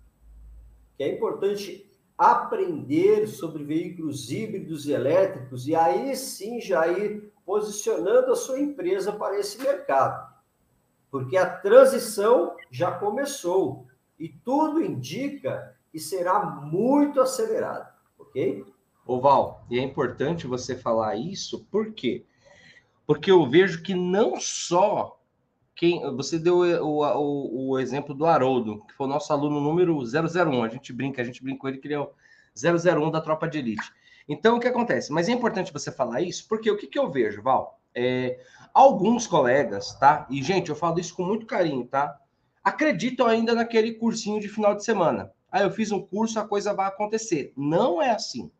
que 0.95 1.03
é 1.03 1.11
importante 1.11 1.91
aprender 2.15 3.27
sobre 3.27 3.63
veículos 3.63 4.31
híbridos 4.31 4.85
e 4.85 4.91
elétricos 4.91 5.67
e 5.67 5.75
aí 5.75 6.15
sim 6.15 6.61
já 6.61 6.87
ir 6.87 7.33
posicionando 7.43 8.31
a 8.31 8.35
sua 8.35 8.59
empresa 8.59 9.11
para 9.11 9.39
esse 9.39 9.57
mercado. 9.57 10.31
Porque 11.09 11.35
a 11.35 11.49
transição 11.49 12.55
já 12.69 12.91
começou 12.91 13.87
e 14.19 14.29
tudo 14.29 14.79
indica 14.79 15.75
que 15.93 15.99
será 15.99 16.43
muito 16.43 17.21
acelerado, 17.21 17.87
ok? 18.17 18.65
Oval, 19.05 19.63
e 19.69 19.77
é 19.77 19.83
importante 19.83 20.47
você 20.47 20.75
falar 20.75 21.15
isso, 21.15 21.65
por 21.65 21.93
quê? 21.93 22.25
Porque 23.05 23.29
eu 23.29 23.47
vejo 23.47 23.83
que 23.83 23.93
não 23.93 24.39
só 24.39 25.19
quem 25.75 26.01
você 26.15 26.39
deu 26.39 26.61
o, 26.61 27.03
o, 27.03 27.69
o, 27.69 27.79
exemplo 27.79 28.15
do 28.15 28.25
Haroldo, 28.25 28.83
que 28.87 28.93
foi 28.95 29.05
o 29.05 29.09
nosso 29.09 29.31
aluno 29.31 29.61
número 29.61 29.95
001. 29.99 30.63
A 30.63 30.69
gente 30.69 30.91
brinca, 30.91 31.21
a 31.21 31.25
gente 31.25 31.43
brinca 31.43 31.59
com 31.59 31.67
ele 31.67 31.77
que 31.77 31.87
ele 31.87 31.93
é 31.93 31.99
o 31.99 32.09
001 32.55 33.11
da 33.11 33.21
tropa 33.21 33.47
de 33.47 33.59
elite. 33.59 33.91
Então, 34.27 34.57
o 34.57 34.59
que 34.59 34.67
acontece? 34.67 35.11
Mas 35.11 35.29
é 35.29 35.31
importante 35.31 35.71
você 35.71 35.91
falar 35.91 36.21
isso, 36.21 36.47
porque 36.47 36.71
o 36.71 36.77
que, 36.77 36.87
que 36.87 36.97
eu 36.97 37.11
vejo, 37.11 37.43
Val? 37.43 37.79
É, 37.93 38.39
alguns 38.73 39.27
colegas, 39.27 39.93
tá? 39.99 40.25
E, 40.27 40.41
gente, 40.41 40.69
eu 40.69 40.75
falo 40.75 40.99
isso 40.99 41.15
com 41.15 41.23
muito 41.23 41.45
carinho, 41.45 41.85
tá? 41.85 42.19
acreditam 42.63 43.27
ainda 43.27 43.53
naquele 43.53 43.93
cursinho 43.93 44.39
de 44.39 44.47
final 44.47 44.75
de 44.75 44.85
semana. 44.85 45.31
Ah, 45.53 45.61
eu 45.61 45.69
fiz 45.69 45.91
um 45.91 46.03
curso, 46.03 46.39
a 46.39 46.47
coisa 46.47 46.73
vai 46.73 46.87
acontecer. 46.87 47.53
Não 47.55 48.01
é 48.01 48.09
assim. 48.09 48.51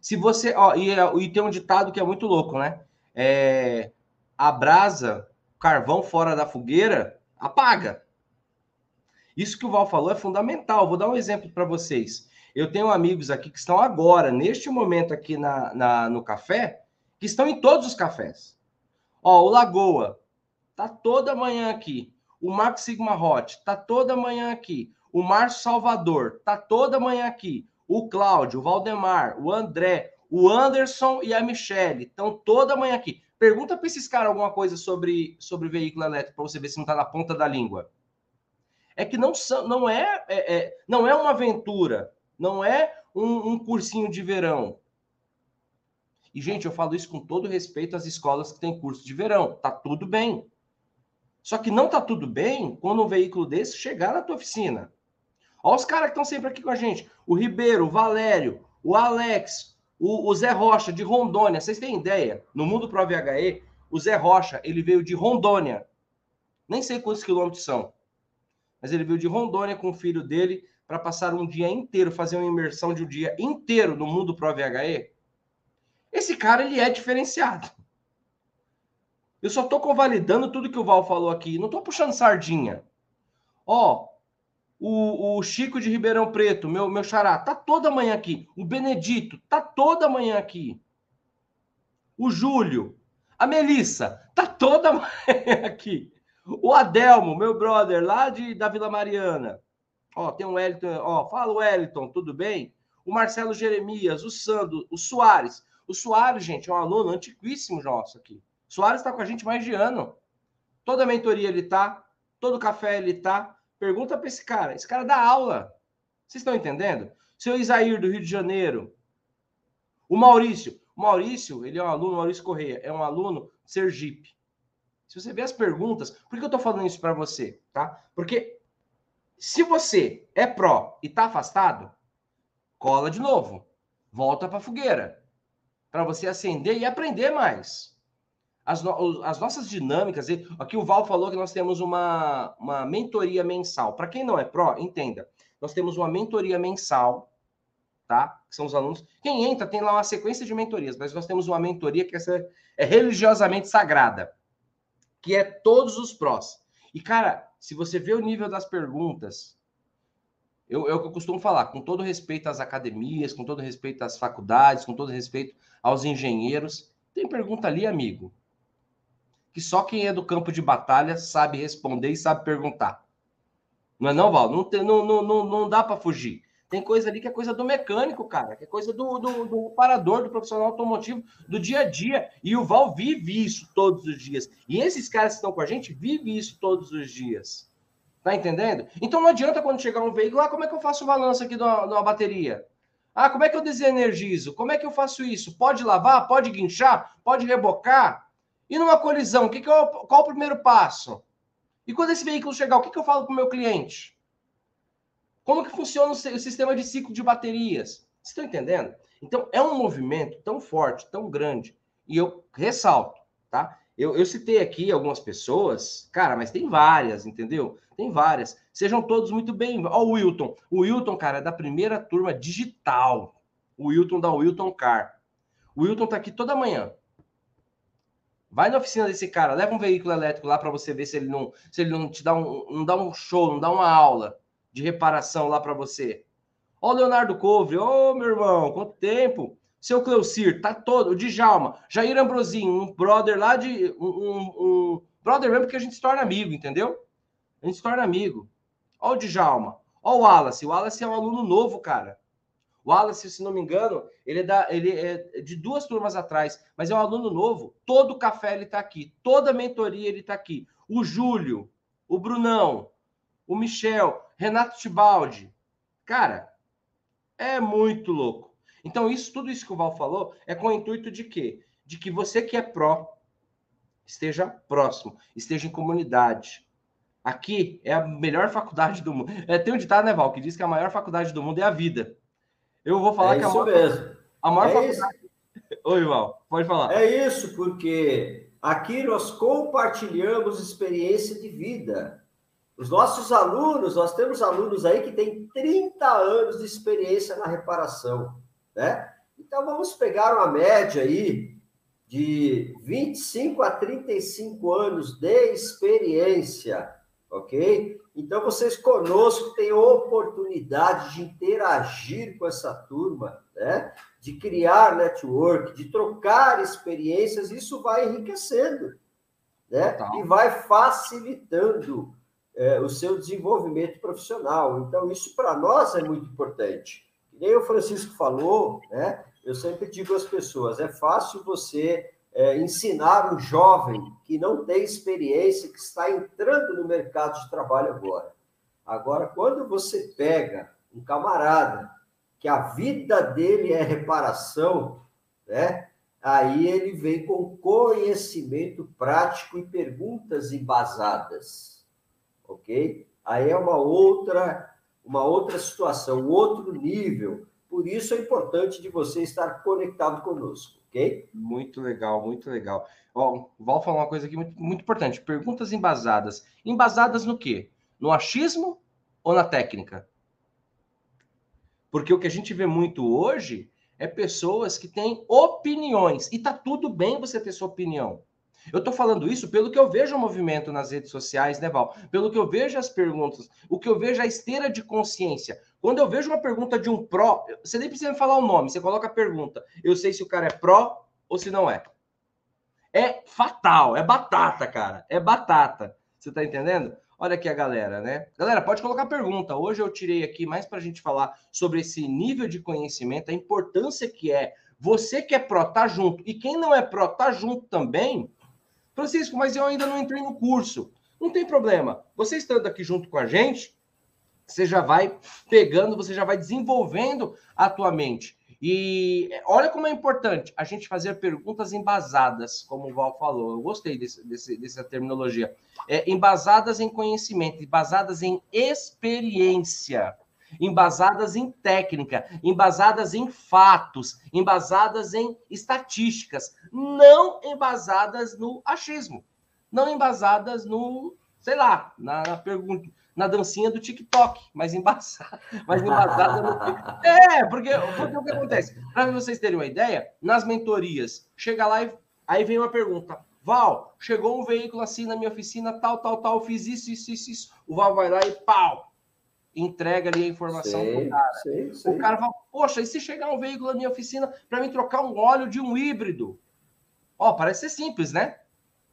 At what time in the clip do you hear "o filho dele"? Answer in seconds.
69.88-70.68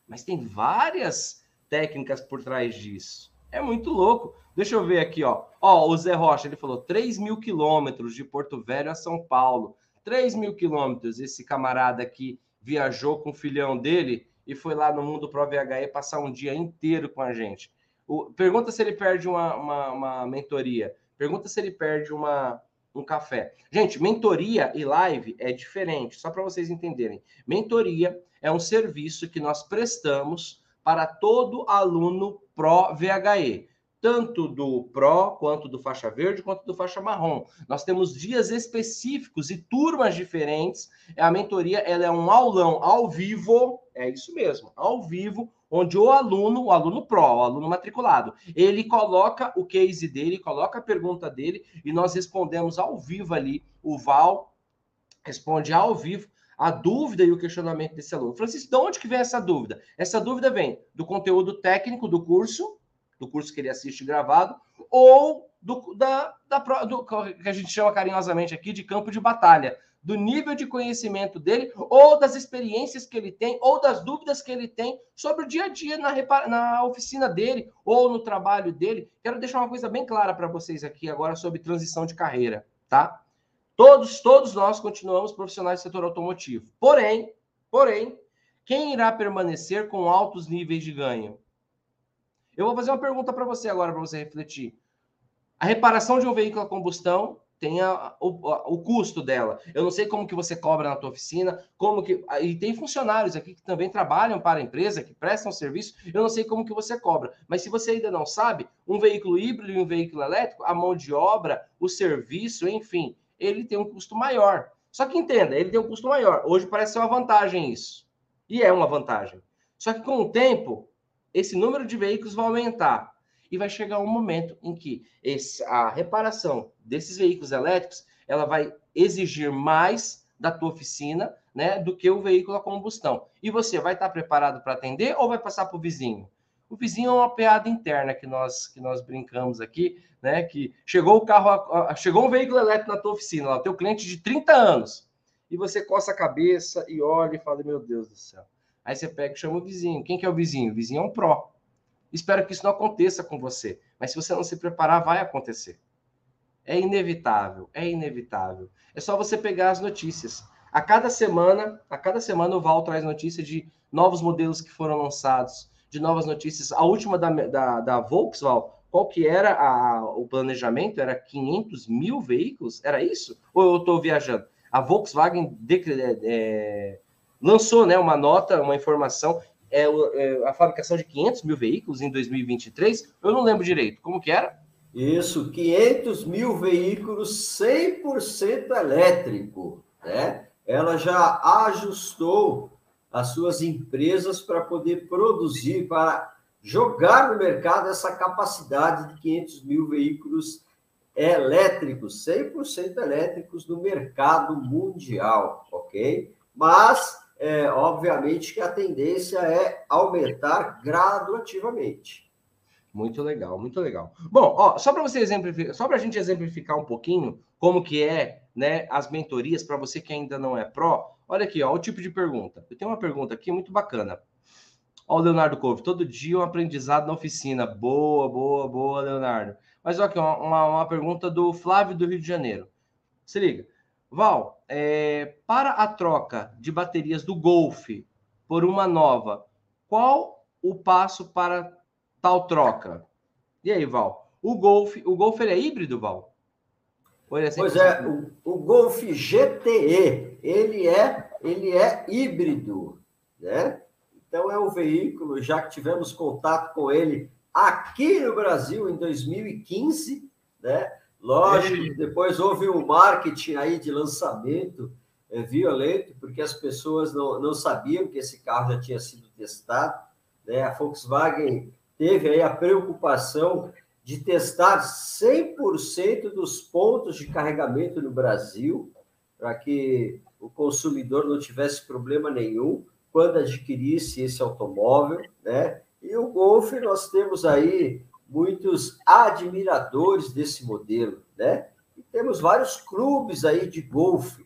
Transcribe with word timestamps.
Mas 0.07 0.23
tem 0.23 0.45
várias 0.45 1.43
técnicas 1.69 2.19
por 2.19 2.43
trás 2.43 2.75
disso. 2.75 3.31
É 3.52 3.62
muito 3.62 3.92
louco. 3.92 4.36
Deixa 4.56 4.76
eu 4.76 4.86
ver 4.86 5.00
aqui, 5.00 5.24
ó. 5.24 5.46
Ó, 5.62 5.88
o 5.88 5.98
Zé 5.98 6.14
Rocha, 6.14 6.48
ele 6.48 6.56
falou 6.56 6.78
3 6.78 7.18
mil 7.18 7.38
quilômetros 7.38 8.16
de 8.16 8.24
Porto 8.24 8.62
Velho 8.62 8.90
a 8.90 8.96
São 8.96 9.24
Paulo. 9.24 9.76
3 10.04 10.36
mil 10.36 10.56
quilômetros. 10.56 11.20
Esse 11.20 11.44
camarada 11.44 12.02
aqui 12.02 12.40
viajou 12.62 13.20
com 13.20 13.32
o 13.32 13.34
filhão 13.34 13.78
dele 13.78 14.28
e 14.46 14.56
foi 14.56 14.76
lá 14.76 14.92
no 14.94 15.02
Mundo 15.02 15.30
Pro 15.30 15.48
VHE 15.48 15.88
passar 15.92 16.20
um 16.20 16.32
dia 16.32 16.54
inteiro 16.54 17.10
com 17.10 17.22
a 17.22 17.34
gente. 17.34 17.72
O, 18.08 18.26
pergunta 18.26 18.72
se 18.72 18.82
ele 18.82 18.94
perde 18.94 19.28
uma, 19.28 19.56
uma, 19.56 19.92
uma, 19.92 20.28
mentoria. 20.28 20.96
Pergunta 21.18 21.48
se 21.48 21.60
ele 21.60 21.72
perde 21.72 22.14
uma, 22.14 22.62
um 22.94 23.04
café. 23.04 23.54
Gente, 23.72 24.02
mentoria 24.02 24.72
e 24.76 24.84
live 24.84 25.36
é 25.40 25.52
diferente, 25.52 26.20
só 26.20 26.30
para 26.30 26.44
vocês 26.44 26.70
entenderem. 26.70 27.24
Mentoria 27.46 28.20
é 28.42 28.52
um 28.52 28.60
serviço 28.60 29.30
que 29.30 29.40
nós 29.40 29.64
prestamos 29.64 30.61
para 30.84 31.06
todo 31.06 31.65
aluno 31.67 32.39
pró-VHE 32.56 33.72
tanto 34.02 34.48
do 34.48 34.86
Pro, 34.86 35.38
quanto 35.38 35.70
do 35.70 35.80
faixa 35.80 36.10
verde, 36.10 36.41
quanto 36.41 36.65
do 36.65 36.74
faixa 36.74 37.00
marrom. 37.00 37.46
Nós 37.70 37.84
temos 37.84 38.15
dias 38.15 38.50
específicos 38.50 39.52
e 39.52 39.58
turmas 39.62 40.15
diferentes. 40.15 40.89
A 41.15 41.30
mentoria 41.30 41.78
ela 41.80 42.04
é 42.04 42.12
um 42.12 42.30
aulão 42.32 42.84
ao 42.84 43.08
vivo, 43.08 43.80
é 43.94 44.10
isso 44.10 44.34
mesmo, 44.34 44.74
ao 44.76 45.04
vivo, 45.04 45.54
onde 45.70 45.98
o 45.98 46.10
aluno, 46.10 46.65
o 46.65 46.72
aluno 46.72 47.06
Pro, 47.06 47.22
o 47.22 47.44
aluno 47.44 47.70
matriculado, 47.70 48.34
ele 48.56 48.84
coloca 48.84 49.54
o 49.56 49.65
case 49.65 50.08
dele, 50.08 50.39
coloca 50.39 50.80
a 50.80 50.82
pergunta 50.82 51.30
dele 51.30 51.63
e 51.86 51.94
nós 51.94 52.15
respondemos 52.15 52.80
ao 52.80 52.98
vivo 52.98 53.36
ali. 53.36 53.63
O 53.84 54.00
Val 54.00 54.54
responde 55.24 55.72
ao 55.72 55.96
vivo 55.96 56.28
a 56.62 56.69
dúvida 56.69 57.24
e 57.24 57.32
o 57.32 57.39
questionamento 57.39 57.95
desse 57.95 58.13
aluno. 58.13 58.36
Francisco, 58.36 58.69
de 58.69 58.76
onde 58.78 59.00
que 59.00 59.08
vem 59.08 59.17
essa 59.17 59.41
dúvida? 59.41 59.82
Essa 59.97 60.21
dúvida 60.21 60.52
vem 60.52 60.80
do 60.93 61.04
conteúdo 61.04 61.60
técnico 61.60 62.08
do 62.08 62.24
curso, 62.24 62.78
do 63.19 63.28
curso 63.28 63.52
que 63.52 63.62
ele 63.62 63.69
assiste 63.69 64.06
gravado, 64.06 64.56
ou 64.91 65.50
do, 65.60 65.95
da, 65.95 66.36
da 66.47 66.60
do, 66.86 67.04
que 67.04 67.50
a 67.50 67.52
gente 67.52 67.71
chama 67.71 67.91
carinhosamente 67.91 68.54
aqui 68.54 68.71
de 68.71 68.84
campo 68.84 69.10
de 69.10 69.19
batalha, 69.19 69.76
do 70.04 70.13
nível 70.13 70.54
de 70.54 70.67
conhecimento 70.67 71.39
dele, 71.39 71.71
ou 71.76 72.19
das 72.19 72.36
experiências 72.36 73.08
que 73.08 73.17
ele 73.17 73.32
tem, 73.32 73.58
ou 73.60 73.82
das 73.82 74.04
dúvidas 74.04 74.43
que 74.43 74.52
ele 74.52 74.67
tem 74.67 75.00
sobre 75.15 75.45
o 75.45 75.47
dia 75.47 75.65
a 75.65 75.67
dia 75.67 75.97
na, 75.97 76.13
na 76.47 76.84
oficina 76.86 77.28
dele, 77.28 77.71
ou 77.84 78.08
no 78.08 78.24
trabalho 78.24 78.71
dele. 78.71 79.10
Quero 79.24 79.39
deixar 79.39 79.58
uma 79.58 79.69
coisa 79.69 79.89
bem 79.89 80.06
clara 80.06 80.32
para 80.32 80.47
vocês 80.47 80.84
aqui 80.84 81.10
agora 81.10 81.36
sobre 81.36 81.58
transição 81.58 82.06
de 82.06 82.13
carreira, 82.13 82.67
tá? 82.88 83.20
Todos, 83.84 84.20
todos 84.20 84.54
nós 84.54 84.80
continuamos 84.80 85.32
profissionais 85.32 85.80
do 85.80 85.84
setor 85.84 86.04
automotivo. 86.04 86.72
Porém, 86.80 87.34
porém, 87.72 88.15
quem 88.63 88.94
irá 88.94 89.12
permanecer 89.12 89.88
com 89.88 90.08
altos 90.08 90.48
níveis 90.48 90.84
de 90.84 90.91
ganho? 90.91 91.39
Eu 92.56 92.67
vou 92.67 92.76
fazer 92.76 92.91
uma 92.91 93.00
pergunta 93.00 93.34
para 93.34 93.44
você 93.44 93.70
agora, 93.70 93.91
para 93.91 94.00
você 94.00 94.20
refletir. 94.20 94.80
A 95.60 95.65
reparação 95.65 96.20
de 96.20 96.28
um 96.28 96.34
veículo 96.36 96.62
a 96.62 96.70
combustão 96.70 97.39
tem 97.60 97.82
a, 97.82 98.15
o, 98.20 98.50
a, 98.50 98.67
o, 98.67 98.84
custo 98.84 99.20
dela. 99.20 99.60
Eu 99.74 99.82
não 99.82 99.89
sei 99.89 100.06
como 100.06 100.28
que 100.28 100.36
você 100.36 100.56
cobra 100.56 100.88
na 100.88 100.96
tua 100.96 101.10
oficina, 101.10 101.65
como 101.76 102.04
que 102.04 102.24
e 102.39 102.56
tem 102.56 102.76
funcionários 102.76 103.36
aqui 103.36 103.56
que 103.56 103.63
também 103.63 103.89
trabalham 103.89 104.39
para 104.39 104.60
a 104.60 104.63
empresa, 104.63 105.04
que 105.04 105.15
prestam 105.15 105.52
serviço. 105.52 105.96
Eu 106.13 106.22
não 106.22 106.30
sei 106.30 106.44
como 106.44 106.65
que 106.65 106.74
você 106.74 107.00
cobra, 107.00 107.34
mas 107.48 107.63
se 107.63 107.70
você 107.70 107.91
ainda 107.91 108.12
não 108.12 108.28
sabe, 108.28 108.67
um 108.88 109.00
veículo 109.00 109.39
híbrido 109.39 109.72
e 109.72 109.80
um 109.80 109.88
veículo 109.88 110.22
elétrico, 110.22 110.63
a 110.65 110.74
mão 110.76 110.96
de 110.96 111.12
obra, 111.12 111.67
o 111.80 111.89
serviço, 111.89 112.70
enfim, 112.70 113.15
ele 113.41 113.65
tem 113.65 113.77
um 113.77 113.89
custo 113.89 114.15
maior. 114.15 114.69
Só 114.91 115.06
que 115.06 115.17
entenda, 115.17 115.56
ele 115.56 115.71
tem 115.71 115.80
um 115.80 115.88
custo 115.88 116.08
maior. 116.08 116.43
Hoje 116.45 116.67
parece 116.67 116.93
ser 116.93 116.99
uma 116.99 117.08
vantagem 117.08 117.71
isso. 117.71 118.08
E 118.47 118.62
é 118.62 118.71
uma 118.71 118.88
vantagem. 118.88 119.41
Só 119.77 119.93
que 119.93 120.04
com 120.04 120.17
o 120.17 120.32
tempo, 120.32 120.89
esse 121.34 121.58
número 121.58 121.86
de 121.86 121.97
veículos 121.97 122.36
vai 122.36 122.45
aumentar. 122.45 123.12
E 123.51 123.58
vai 123.58 123.67
chegar 123.67 123.99
um 123.99 124.08
momento 124.08 124.58
em 124.62 124.75
que 124.75 125.06
esse, 125.23 125.63
a 125.63 125.89
reparação 125.89 126.71
desses 126.80 127.17
veículos 127.17 127.51
elétricos 127.51 128.06
ela 128.27 128.45
vai 128.45 128.73
exigir 128.95 129.51
mais 129.51 130.25
da 130.39 130.51
tua 130.51 130.71
oficina 130.71 131.36
né, 131.54 131.80
do 131.80 131.95
que 131.95 132.10
o 132.10 132.21
veículo 132.21 132.58
a 132.58 132.62
combustão. 132.62 133.27
E 133.41 133.51
você 133.51 133.80
vai 133.80 133.93
estar 133.93 134.10
preparado 134.10 134.63
para 134.63 134.73
atender 134.73 135.15
ou 135.17 135.27
vai 135.27 135.38
passar 135.38 135.65
para 135.65 135.77
o 135.77 135.82
vizinho? 135.82 136.30
O 136.69 136.77
vizinho 136.77 137.10
é 137.10 137.13
uma 137.13 137.36
piada 137.36 137.67
interna 137.67 138.13
que 138.13 138.25
nós 138.25 138.67
que 138.67 138.80
nós 138.80 139.01
brincamos 139.01 139.60
aqui, 139.60 140.01
né? 140.21 140.43
Que 140.43 140.73
chegou 140.86 141.17
o 141.17 141.25
carro, 141.25 141.95
chegou 141.95 142.25
um 142.25 142.29
veículo 142.29 142.60
elétrico 142.60 142.91
na 142.91 142.97
tua 142.97 143.13
oficina, 143.13 143.49
lá, 143.49 143.60
teu 143.60 143.73
cliente 143.73 144.05
de 144.05 144.17
30 144.17 144.53
anos, 144.53 145.10
e 145.49 145.57
você 145.57 145.84
coça 145.84 146.12
a 146.12 146.15
cabeça 146.15 146.86
e 146.88 147.01
olha 147.01 147.36
e 147.36 147.39
fala: 147.39 147.63
Meu 147.63 147.79
Deus 147.79 148.10
do 148.10 148.15
céu. 148.15 148.43
Aí 148.84 148.95
você 148.95 149.07
pega 149.07 149.34
e 149.34 149.38
chama 149.38 149.57
o 149.57 149.63
vizinho. 149.63 150.03
Quem 150.03 150.17
que 150.17 150.25
é 150.25 150.29
o 150.29 150.34
vizinho? 150.34 150.71
O 150.71 150.75
vizinho 150.75 151.01
é 151.01 151.05
um 151.05 151.12
pró. 151.12 151.51
Espero 152.12 152.45
que 152.45 152.53
isso 152.53 152.63
não 152.63 152.71
aconteça 152.71 153.23
com 153.23 153.39
você. 153.39 153.79
Mas 153.99 154.12
se 154.12 154.15
você 154.15 154.34
não 154.34 154.43
se 154.43 154.57
preparar, 154.57 155.03
vai 155.03 155.19
acontecer. 155.19 155.79
É 156.65 156.79
inevitável, 156.79 157.69
é 157.73 157.88
inevitável. 157.88 158.69
É 158.93 158.99
só 158.99 159.15
você 159.15 159.38
pegar 159.38 159.71
as 159.71 159.79
notícias. 159.79 160.43
A 160.71 160.81
cada 160.81 161.10
semana, 161.10 161.81
a 161.89 161.97
cada 161.97 162.19
semana 162.19 162.55
o 162.55 162.62
Val 162.62 162.84
traz 162.84 163.03
notícia 163.03 163.43
de 163.43 163.71
novos 163.91 164.21
modelos 164.21 164.62
que 164.62 164.71
foram 164.71 164.97
lançados, 164.97 165.69
de 165.89 165.99
novas 165.99 166.25
notícias. 166.25 166.71
A 166.71 166.84
última 166.84 167.17
da, 167.17 167.29
da, 167.29 167.81
da 167.81 167.99
Volkswagen, 167.99 168.69
qual 168.91 169.08
que 169.08 169.25
era 169.25 169.54
a, 169.54 170.04
o 170.15 170.27
planejamento? 170.27 170.99
Era 170.99 171.15
500 171.15 171.88
mil 171.88 172.19
veículos? 172.19 172.84
Era 172.84 173.01
isso? 173.01 173.39
Ou 173.54 173.63
eu 173.63 173.77
estou 173.77 174.01
viajando? 174.01 174.45
A 174.69 174.82
Volkswagen 174.82 175.58
de, 175.60 175.82
é, 176.23 176.99
lançou 177.41 177.86
né, 177.86 177.97
uma 177.97 178.17
nota, 178.17 178.62
uma 178.62 178.75
informação, 178.75 179.41
é, 179.71 179.84
é, 179.84 180.47
a 180.47 180.54
fabricação 180.54 180.97
de 180.97 181.06
500 181.06 181.43
mil 181.43 181.56
veículos 181.56 182.01
em 182.01 182.12
2023. 182.12 183.13
Eu 183.23 183.32
não 183.32 183.43
lembro 183.43 183.63
direito. 183.63 184.01
Como 184.01 184.19
que 184.19 184.30
era? 184.30 184.60
Isso, 184.93 185.49
500 185.51 186.25
mil 186.25 186.58
veículos 186.58 187.58
100% 187.62 188.71
elétrico, 188.75 189.82
né? 190.04 190.49
Ela 190.67 190.97
já 190.97 191.39
ajustou 191.67 192.77
as 193.10 193.30
suas 193.30 193.62
empresas 193.62 194.41
para 194.41 194.62
poder 194.62 195.08
produzir, 195.08 195.88
para 195.88 196.34
jogar 196.62 197.32
no 197.32 197.38
mercado 197.38 197.89
essa 197.89 198.15
capacidade 198.15 199.13
de 199.13 199.21
500 199.21 199.63
mil 199.65 199.88
veículos 199.88 200.65
elétricos, 201.15 202.26
100% 202.26 202.97
elétricos 202.97 203.67
no 203.67 203.82
mercado 203.82 204.56
mundial, 204.56 205.65
ok? 205.71 206.34
Mas, 206.56 207.17
é, 207.38 207.69
obviamente, 207.69 208.54
que 208.54 208.62
a 208.62 208.71
tendência 208.71 209.39
é 209.39 209.84
aumentar 209.89 210.82
gradativamente. 210.84 212.32
Muito 212.93 213.24
legal, 213.24 213.58
muito 213.58 213.80
legal. 213.80 214.13
Bom, 214.30 214.54
ó, 214.58 214.78
só 214.78 214.91
para 214.91 215.02
você 215.02 215.19
exemplificar, 215.19 215.74
só 215.74 215.88
para 215.88 215.95
a 215.95 216.00
gente 216.00 216.19
exemplificar 216.19 216.78
um 216.78 216.84
pouquinho 216.86 217.41
como 217.58 217.84
que 217.84 218.04
é, 218.04 218.43
né, 218.54 218.86
as 218.89 219.10
mentorias 219.10 219.63
para 219.63 219.78
você 219.78 220.02
que 220.02 220.12
ainda 220.12 220.38
não 220.38 220.58
é 220.58 220.65
pró. 220.65 221.15
Olha 221.28 221.45
aqui, 221.45 221.63
ó, 221.63 221.74
o 221.74 221.80
tipo 221.80 222.02
de 222.02 222.10
pergunta. 222.10 222.65
Eu 222.69 222.78
tenho 222.78 222.91
uma 222.91 223.00
pergunta 223.00 223.34
aqui 223.34 223.52
muito 223.52 223.71
bacana. 223.71 224.19
Ó, 225.12 225.17
o 225.17 225.19
Leonardo 225.19 225.58
Couve, 225.58 225.84
todo 225.84 226.06
dia 226.06 226.39
um 226.39 226.41
aprendizado 226.41 227.06
na 227.06 227.12
oficina. 227.12 227.65
Boa, 227.65 228.30
boa, 228.30 228.65
boa, 228.69 229.02
Leonardo. 229.02 229.58
Mas 229.84 230.00
ó, 230.00 230.06
aqui, 230.06 230.17
uma, 230.17 230.65
uma 230.67 230.88
pergunta 230.88 231.30
do 231.30 231.52
Flávio 231.52 231.97
do 231.97 232.08
Rio 232.08 232.17
de 232.17 232.26
Janeiro. 232.26 232.69
Se 233.26 233.38
liga. 233.38 233.67
Val, 234.10 234.63
é, 234.69 235.36
para 235.45 235.71
a 235.71 235.86
troca 235.86 236.56
de 236.62 236.71
baterias 236.71 237.26
do 237.26 237.36
Golf 237.36 237.89
por 238.47 238.63
uma 238.63 238.88
nova, 238.88 239.45
qual 239.89 240.45
o 240.62 240.76
passo 240.76 241.28
para 241.34 241.78
tal 242.21 242.47
troca? 242.47 243.06
E 243.65 243.69
aí, 243.69 243.86
Val? 243.86 244.32
O 244.41 244.56
Golf, 244.56 244.95
o 245.04 245.17
Golf 245.17 245.41
ele 245.41 245.52
é 245.52 245.60
híbrido, 245.60 246.00
Val? 246.00 246.34
É 247.34 247.52
pois 247.52 247.76
é, 247.76 248.02
o, 248.02 248.32
o 248.45 248.58
Golf 248.60 249.02
GTE, 249.02 250.39
ele 250.41 250.88
é, 250.88 251.32
ele 251.41 251.71
é 251.76 252.06
híbrido, 252.08 253.02
né? 253.38 253.81
Então 254.32 254.50
é 254.50 254.58
um 254.58 254.70
veículo, 254.70 255.41
já 255.41 255.62
que 255.62 255.72
tivemos 255.72 256.13
contato 256.13 256.74
com 256.74 256.89
ele 256.89 257.30
aqui 257.54 258.17
no 258.22 258.34
Brasil 258.34 258.89
em 258.89 258.96
2015, 258.96 260.32
né? 260.63 260.89
Lógico, 261.20 261.98
depois 261.98 262.39
houve 262.39 262.70
um 262.70 262.86
marketing 262.86 263.56
aí 263.56 263.78
de 263.78 263.91
lançamento 263.91 264.89
é, 265.30 265.41
violento, 265.41 266.15
porque 266.17 266.41
as 266.41 266.54
pessoas 266.54 267.13
não, 267.13 267.41
não 267.41 267.54
sabiam 267.54 268.08
que 268.08 268.20
esse 268.20 268.39
carro 268.39 268.72
já 268.72 268.80
tinha 268.80 269.00
sido 269.02 269.28
testado, 269.36 270.02
né? 270.48 270.62
A 270.62 270.74
Volkswagen 270.74 271.74
teve 271.98 272.30
aí 272.30 272.41
a 272.41 272.56
preocupação 272.56 273.74
de 274.02 274.20
testar 274.20 274.80
100% 274.80 276.34
dos 276.34 276.62
pontos 276.62 277.17
de 277.17 277.28
carregamento 277.28 278.02
no 278.02 278.10
Brasil, 278.10 278.94
para 279.38 279.54
que 279.56 280.22
o 280.39 280.50
consumidor 280.50 281.28
não 281.28 281.38
tivesse 281.38 281.86
problema 281.86 282.32
nenhum 282.32 282.86
quando 283.12 283.39
adquirisse 283.39 284.21
esse 284.21 284.41
automóvel, 284.41 285.21
né? 285.43 285.82
E 286.02 286.15
o 286.15 286.28
Golf, 286.28 286.71
nós 286.74 287.10
temos 287.10 287.45
aí 287.45 288.04
muitos 288.28 288.97
admiradores 289.06 290.32
desse 290.32 290.65
modelo, 290.65 291.21
né? 291.38 291.67
E 291.97 292.02
temos 292.02 292.39
vários 292.39 292.78
clubes 292.78 293.43
aí 293.43 293.67
de 293.67 293.82
Golf, 293.82 294.39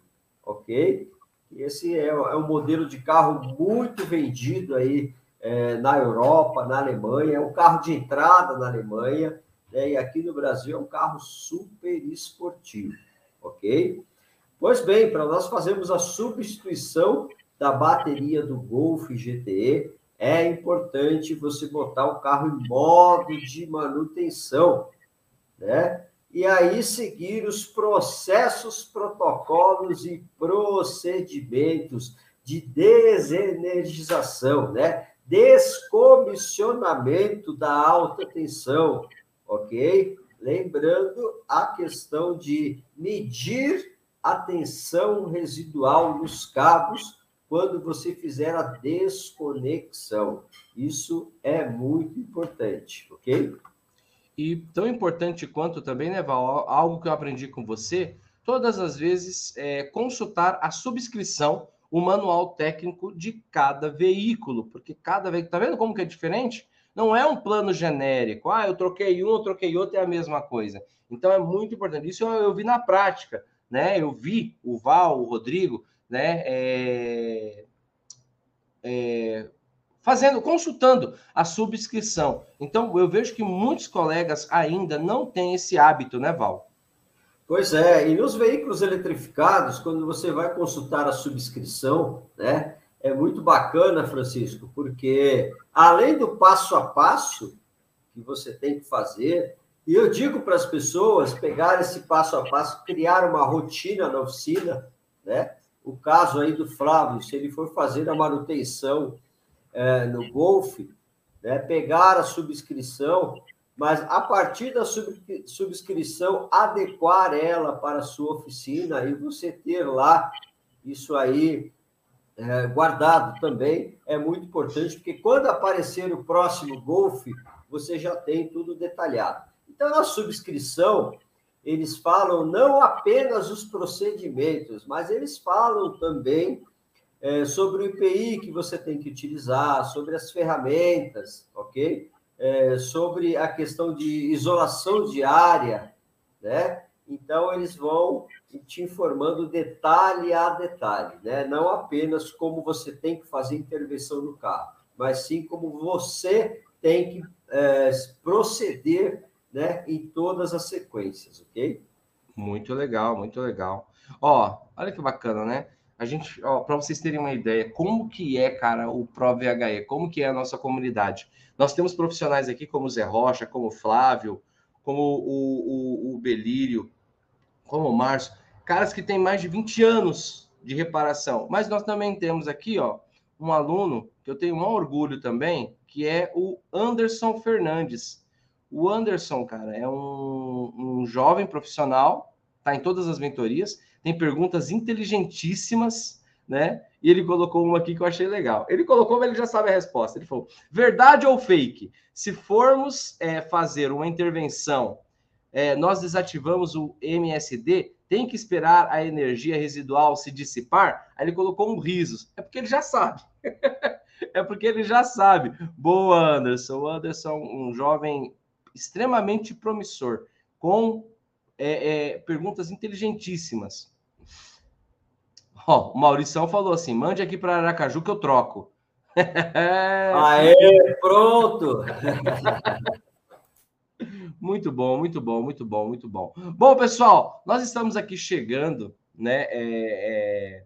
ok? 0.43 1.12
Esse 1.56 1.97
é, 1.97 2.08
é 2.08 2.36
um 2.36 2.47
modelo 2.47 2.88
de 2.88 3.01
carro 3.01 3.56
muito 3.58 4.04
vendido 4.04 4.75
aí 4.75 5.13
é, 5.39 5.78
na 5.78 5.97
Europa, 5.97 6.65
na 6.65 6.80
Alemanha, 6.80 7.38
é 7.38 7.39
um 7.39 7.54
carro 7.54 7.82
de 7.82 7.93
entrada 7.93 8.58
na 8.58 8.67
Alemanha, 8.67 9.39
né? 9.71 9.91
e 9.91 9.97
aqui 9.97 10.23
no 10.23 10.34
Brasil 10.34 10.75
é 10.75 10.80
um 10.80 10.88
carro 10.88 11.19
super 11.19 12.04
esportivo, 12.06 12.95
ok? 13.41 14.04
Pois 14.60 14.82
bem, 14.84 15.12
para 15.12 15.23
nós 15.25 15.47
fazermos 15.47 15.91
a 15.91 15.99
substituição 15.99 17.30
da 17.65 17.71
bateria 17.71 18.45
do 18.45 18.58
Golf 18.58 19.10
GTE, 19.10 19.91
é 20.19 20.45
importante 20.45 21.34
você 21.34 21.65
botar 21.65 22.06
o 22.06 22.19
carro 22.19 22.47
em 22.47 22.67
modo 22.67 23.36
de 23.39 23.65
manutenção, 23.65 24.89
né? 25.58 26.06
E 26.32 26.45
aí 26.45 26.84
seguir 26.84 27.47
os 27.47 27.65
processos, 27.65 28.84
protocolos 28.84 30.06
e 30.06 30.23
procedimentos 30.38 32.15
de 32.43 32.62
desenergização, 32.62 34.71
né? 34.71 35.08
Descomissionamento 35.25 37.58
da 37.58 37.73
alta 37.73 38.28
tensão, 38.28 39.10
ok? 39.47 40.19
Lembrando 40.39 41.41
a 41.47 41.65
questão 41.65 42.38
de 42.38 42.84
medir 42.95 43.97
a 44.21 44.36
tensão 44.36 45.32
residual 45.32 46.19
nos 46.19 46.45
cabos 46.45 47.24
quando 47.49 47.79
você 47.81 48.15
fizer 48.15 48.55
a 48.55 48.63
desconexão. 48.63 50.43
Isso 50.75 51.31
é 51.43 51.67
muito 51.67 52.19
importante, 52.19 53.08
ok? 53.12 53.55
E 54.38 54.58
tão 54.73 54.88
importante 54.88 55.47
quanto 55.47 55.81
também, 55.81 56.10
né, 56.10 56.21
Val, 56.21 56.67
algo 56.69 57.01
que 57.01 57.08
eu 57.08 57.13
aprendi 57.13 57.47
com 57.47 57.65
você, 57.65 58.17
todas 58.43 58.79
as 58.79 58.97
vezes 58.97 59.55
é, 59.55 59.84
consultar 59.84 60.60
a 60.62 60.71
subscrição, 60.71 61.67
o 61.89 62.01
manual 62.01 62.49
técnico 62.49 63.15
de 63.15 63.43
cada 63.49 63.89
veículo, 63.89 64.65
porque 64.65 64.93
cada 64.93 65.31
veículo, 65.31 65.51
tá 65.51 65.60
vendo 65.60 65.77
como 65.77 65.93
que 65.93 66.01
é 66.01 66.05
diferente? 66.05 66.67
Não 66.93 67.15
é 67.15 67.25
um 67.25 67.38
plano 67.38 67.73
genérico. 67.73 68.49
Ah, 68.49 68.67
eu 68.67 68.75
troquei 68.75 69.23
um, 69.23 69.29
eu 69.29 69.39
troquei 69.39 69.75
outro, 69.77 69.97
é 69.97 70.01
a 70.01 70.08
mesma 70.08 70.41
coisa. 70.41 70.81
Então 71.10 71.31
é 71.31 71.39
muito 71.39 71.75
importante. 71.75 72.10
Isso 72.10 72.23
eu, 72.23 72.29
eu 72.34 72.53
vi 72.53 72.63
na 72.63 72.79
prática, 72.79 73.43
né? 73.69 73.99
Eu 73.99 74.12
vi 74.12 74.55
o 74.63 74.77
Val, 74.77 75.21
o 75.21 75.25
Rodrigo, 75.25 75.86
né? 76.10 76.44
É, 76.46 77.65
é, 78.84 79.50
fazendo, 80.02 80.41
consultando 80.41 81.15
a 81.34 81.44
subscrição. 81.44 82.44
Então 82.60 82.98
eu 82.98 83.10
vejo 83.10 83.34
que 83.34 83.44
muitos 83.44 83.88
colegas 83.88 84.48
ainda 84.52 85.00
não 85.00 85.26
têm 85.26 85.56
esse 85.56 85.78
hábito, 85.78 86.20
né, 86.20 86.32
Val? 86.32 86.70
Pois 87.48 87.74
é, 87.74 88.10
e 88.10 88.15
nos 88.15 88.36
veículos 88.36 88.82
eletrificados, 88.82 89.80
quando 89.80 90.06
você 90.06 90.32
vai 90.32 90.54
consultar 90.54 91.08
a 91.08 91.12
subscrição, 91.12 92.24
né? 92.38 92.76
é 93.06 93.13
muito 93.13 93.39
bacana, 93.39 94.08
Francisco, 94.08 94.68
porque 94.74 95.54
além 95.72 96.18
do 96.18 96.38
passo 96.38 96.76
a 96.76 96.88
passo 96.88 97.56
que 98.15 98.20
você 98.20 98.52
tem 98.52 98.80
que 98.80 98.86
fazer, 98.86 99.56
e 99.86 99.94
eu 99.94 100.10
digo 100.10 100.41
para 100.41 100.56
as 100.56 100.65
pessoas 100.65 101.32
pegar 101.32 101.80
esse 101.80 102.00
passo 102.00 102.36
a 102.36 102.50
passo, 102.50 102.84
criar 102.84 103.30
uma 103.30 103.46
rotina 103.46 104.10
na 104.10 104.22
oficina, 104.22 104.91
né? 105.24 105.56
O 105.86 105.95
caso 105.95 106.41
aí 106.41 106.52
do 106.52 106.67
Flávio, 106.67 107.21
se 107.21 107.36
ele 107.36 107.52
for 107.52 107.71
fazer 107.71 108.10
a 108.10 108.15
manutenção 108.15 109.15
é, 109.71 110.06
no 110.06 110.32
Golf, 110.32 110.80
né? 111.43 111.60
pegar 111.60 112.17
a 112.17 112.24
subscrição, 112.24 113.39
mas 113.78 114.02
a 114.10 114.19
partir 114.19 114.74
da 114.74 114.84
subscrição, 114.84 116.50
adequar 116.52 117.34
ela 117.36 117.74
para 117.74 118.00
a 118.00 118.04
sua 118.04 118.34
oficina 118.34 119.06
e 119.06 119.13
você 119.13 119.52
ter 119.52 119.84
lá 119.84 120.32
isso 120.84 121.15
aí 121.15 121.71
é, 122.36 122.67
guardado 122.67 123.39
também 123.39 123.98
é 124.08 124.17
muito 124.17 124.45
importante, 124.45 124.95
porque 124.95 125.13
quando 125.15 125.48
aparecer 125.48 126.12
o 126.12 126.24
próximo 126.24 126.82
Golf, 126.82 127.26
você 127.69 128.00
já 128.00 128.15
tem 128.15 128.48
tudo 128.48 128.74
detalhado. 128.74 129.43
Então, 129.69 129.89
na 129.89 130.04
subscrição, 130.04 131.17
eles 131.65 131.97
falam 131.97 132.45
não 132.45 132.80
apenas 132.80 133.49
os 133.49 133.65
procedimentos, 133.65 134.86
mas 134.86 135.10
eles 135.10 135.38
falam 135.38 135.97
também 135.97 136.63
é, 137.19 137.43
sobre 137.43 137.84
o 137.84 137.86
IPI 137.88 138.39
que 138.39 138.51
você 138.51 138.78
tem 138.78 138.99
que 138.99 139.10
utilizar, 139.10 139.84
sobre 139.86 140.15
as 140.15 140.32
ferramentas, 140.32 141.49
ok? 141.56 142.12
É, 142.38 142.78
sobre 142.78 143.36
a 143.36 143.47
questão 143.47 143.95
de 143.95 144.32
isolação 144.32 145.06
diária, 145.06 145.93
né? 146.39 146.84
Então, 147.08 147.51
eles 147.54 147.75
vão 147.75 148.28
te 148.67 148.84
informando 148.84 149.47
detalhe 149.47 150.34
a 150.34 150.51
detalhe, 150.51 151.17
né? 151.23 151.45
Não 151.45 151.67
apenas 151.69 152.32
como 152.32 152.62
você 152.62 152.91
tem 152.91 153.19
que 153.19 153.25
fazer 153.25 153.56
intervenção 153.56 154.21
no 154.21 154.38
carro, 154.38 154.75
mas 154.95 155.25
sim 155.25 155.43
como 155.43 155.80
você 155.80 156.63
tem 156.82 157.10
que 157.10 157.23
é, 157.49 157.91
proceder 158.23 159.24
né, 159.56 159.86
em 159.88 160.06
todas 160.06 160.54
as 160.54 160.68
sequências, 160.68 161.39
ok? 161.50 161.82
Muito 162.36 162.74
legal, 162.74 163.15
muito 163.15 163.39
legal. 163.39 163.89
Ó, 164.22 164.58
olha 164.76 164.91
que 164.91 165.02
bacana, 165.02 165.46
né? 165.46 165.68
A 165.98 166.04
gente, 166.04 166.44
ó, 166.44 166.60
para 166.60 166.76
vocês 166.76 167.00
terem 167.00 167.22
uma 167.22 167.32
ideia, 167.32 167.70
como 167.70 168.10
que 168.10 168.38
é, 168.38 168.50
cara, 168.50 168.89
o 168.89 169.08
ProVHE, 169.08 169.86
como 169.88 170.10
que 170.10 170.22
é 170.22 170.28
a 170.28 170.34
nossa 170.34 170.58
comunidade. 170.58 171.32
Nós 171.58 171.74
temos 171.74 171.94
profissionais 171.94 172.50
aqui 172.50 172.68
como 172.68 172.86
o 172.86 172.89
Zé 172.89 173.04
Rocha, 173.04 173.46
como 173.46 173.68
o 173.68 173.72
Flávio, 173.72 174.41
como 174.84 175.02
o, 175.02 176.10
o, 176.12 176.15
o 176.15 176.20
Belírio, 176.20 176.91
como 177.65 177.88
o 177.88 177.96
Márcio, 177.98 178.34
caras 178.65 178.91
que 178.91 179.02
têm 179.02 179.18
mais 179.18 179.39
de 179.39 179.48
20 179.48 179.82
anos 179.84 180.52
de 180.62 180.76
reparação. 180.76 181.48
Mas 181.50 181.70
nós 181.70 181.84
também 181.84 182.20
temos 182.20 182.50
aqui, 182.50 182.78
ó, 182.78 183.00
um 183.39 183.54
aluno 183.54 184.10
que 184.22 184.30
eu 184.30 184.36
tenho 184.36 184.56
um 184.56 184.65
orgulho 184.65 185.22
também, 185.22 185.74
que 185.88 186.06
é 186.06 186.30
o 186.36 186.60
Anderson 186.74 187.39
Fernandes. 187.39 188.24
O 188.77 188.89
Anderson, 188.89 189.45
cara, 189.45 189.73
é 189.73 189.88
um, 189.88 190.73
um 190.77 191.07
jovem 191.07 191.47
profissional, 191.47 192.35
tá 192.61 192.75
em 192.75 192.81
todas 192.81 193.07
as 193.07 193.17
mentorias, 193.17 193.79
tem 194.03 194.17
perguntas 194.17 194.69
inteligentíssimas, 194.69 196.21
né? 196.45 196.83
E 197.01 197.09
ele 197.09 197.23
colocou 197.23 197.63
uma 197.63 197.77
aqui 197.77 197.95
que 197.95 198.01
eu 198.01 198.05
achei 198.05 198.27
legal. 198.27 198.65
Ele 198.67 198.83
colocou, 198.83 199.17
mas 199.17 199.29
ele 199.29 199.38
já 199.38 199.45
sabe 199.45 199.69
a 199.69 199.71
resposta. 199.71 200.19
Ele 200.19 200.25
falou: 200.25 200.49
verdade 200.69 201.25
ou 201.25 201.39
fake? 201.39 201.89
Se 202.13 202.33
formos 202.33 203.15
é, 203.21 203.39
fazer 203.39 203.93
uma 203.93 204.05
intervenção, 204.05 204.99
é, 205.53 205.73
nós 205.77 206.01
desativamos 206.01 206.75
o 206.75 206.97
MSD, 207.01 207.93
tem 208.09 208.27
que 208.27 208.35
esperar 208.35 208.89
a 208.91 209.05
energia 209.05 209.55
residual 209.55 210.17
se 210.17 210.29
dissipar? 210.29 211.13
Aí 211.15 211.23
ele 211.23 211.31
colocou 211.31 211.73
um 211.73 211.79
risos. 211.79 212.29
É 212.35 212.41
porque 212.41 212.57
ele 212.57 212.67
já 212.67 212.81
sabe. 212.81 213.21
é 214.33 214.43
porque 214.43 214.67
ele 214.67 214.83
já 214.83 215.01
sabe. 215.01 215.57
Boa, 215.77 216.35
Anderson. 216.35 216.79
O 216.79 216.89
Anderson, 216.89 217.35
um 217.38 217.73
jovem 217.73 218.35
extremamente 218.75 219.55
promissor, 219.55 220.27
com 220.59 221.09
é, 221.57 222.09
é, 222.09 222.17
perguntas 222.19 222.69
inteligentíssimas. 222.69 223.91
Ó, 225.65 225.93
o 225.93 225.97
Maurição 225.97 226.47
falou 226.47 226.73
assim: 226.73 226.93
mande 226.93 227.21
aqui 227.21 227.38
para 227.38 227.55
Aracaju 227.55 228.01
que 228.01 228.11
eu 228.11 228.19
troco. 228.19 228.71
Aê, 229.15 230.93
pronto! 230.99 231.85
muito 234.39 234.71
bom, 234.71 234.97
muito 234.97 235.21
bom, 235.21 235.41
muito 235.41 235.65
bom, 235.65 235.88
muito 235.88 236.09
bom. 236.09 236.33
Bom, 236.55 236.75
pessoal, 236.75 237.41
nós 237.45 237.63
estamos 237.63 237.95
aqui 237.95 238.17
chegando, 238.17 238.93
né? 239.17 239.43
É, 239.43 239.47
é... 239.51 240.65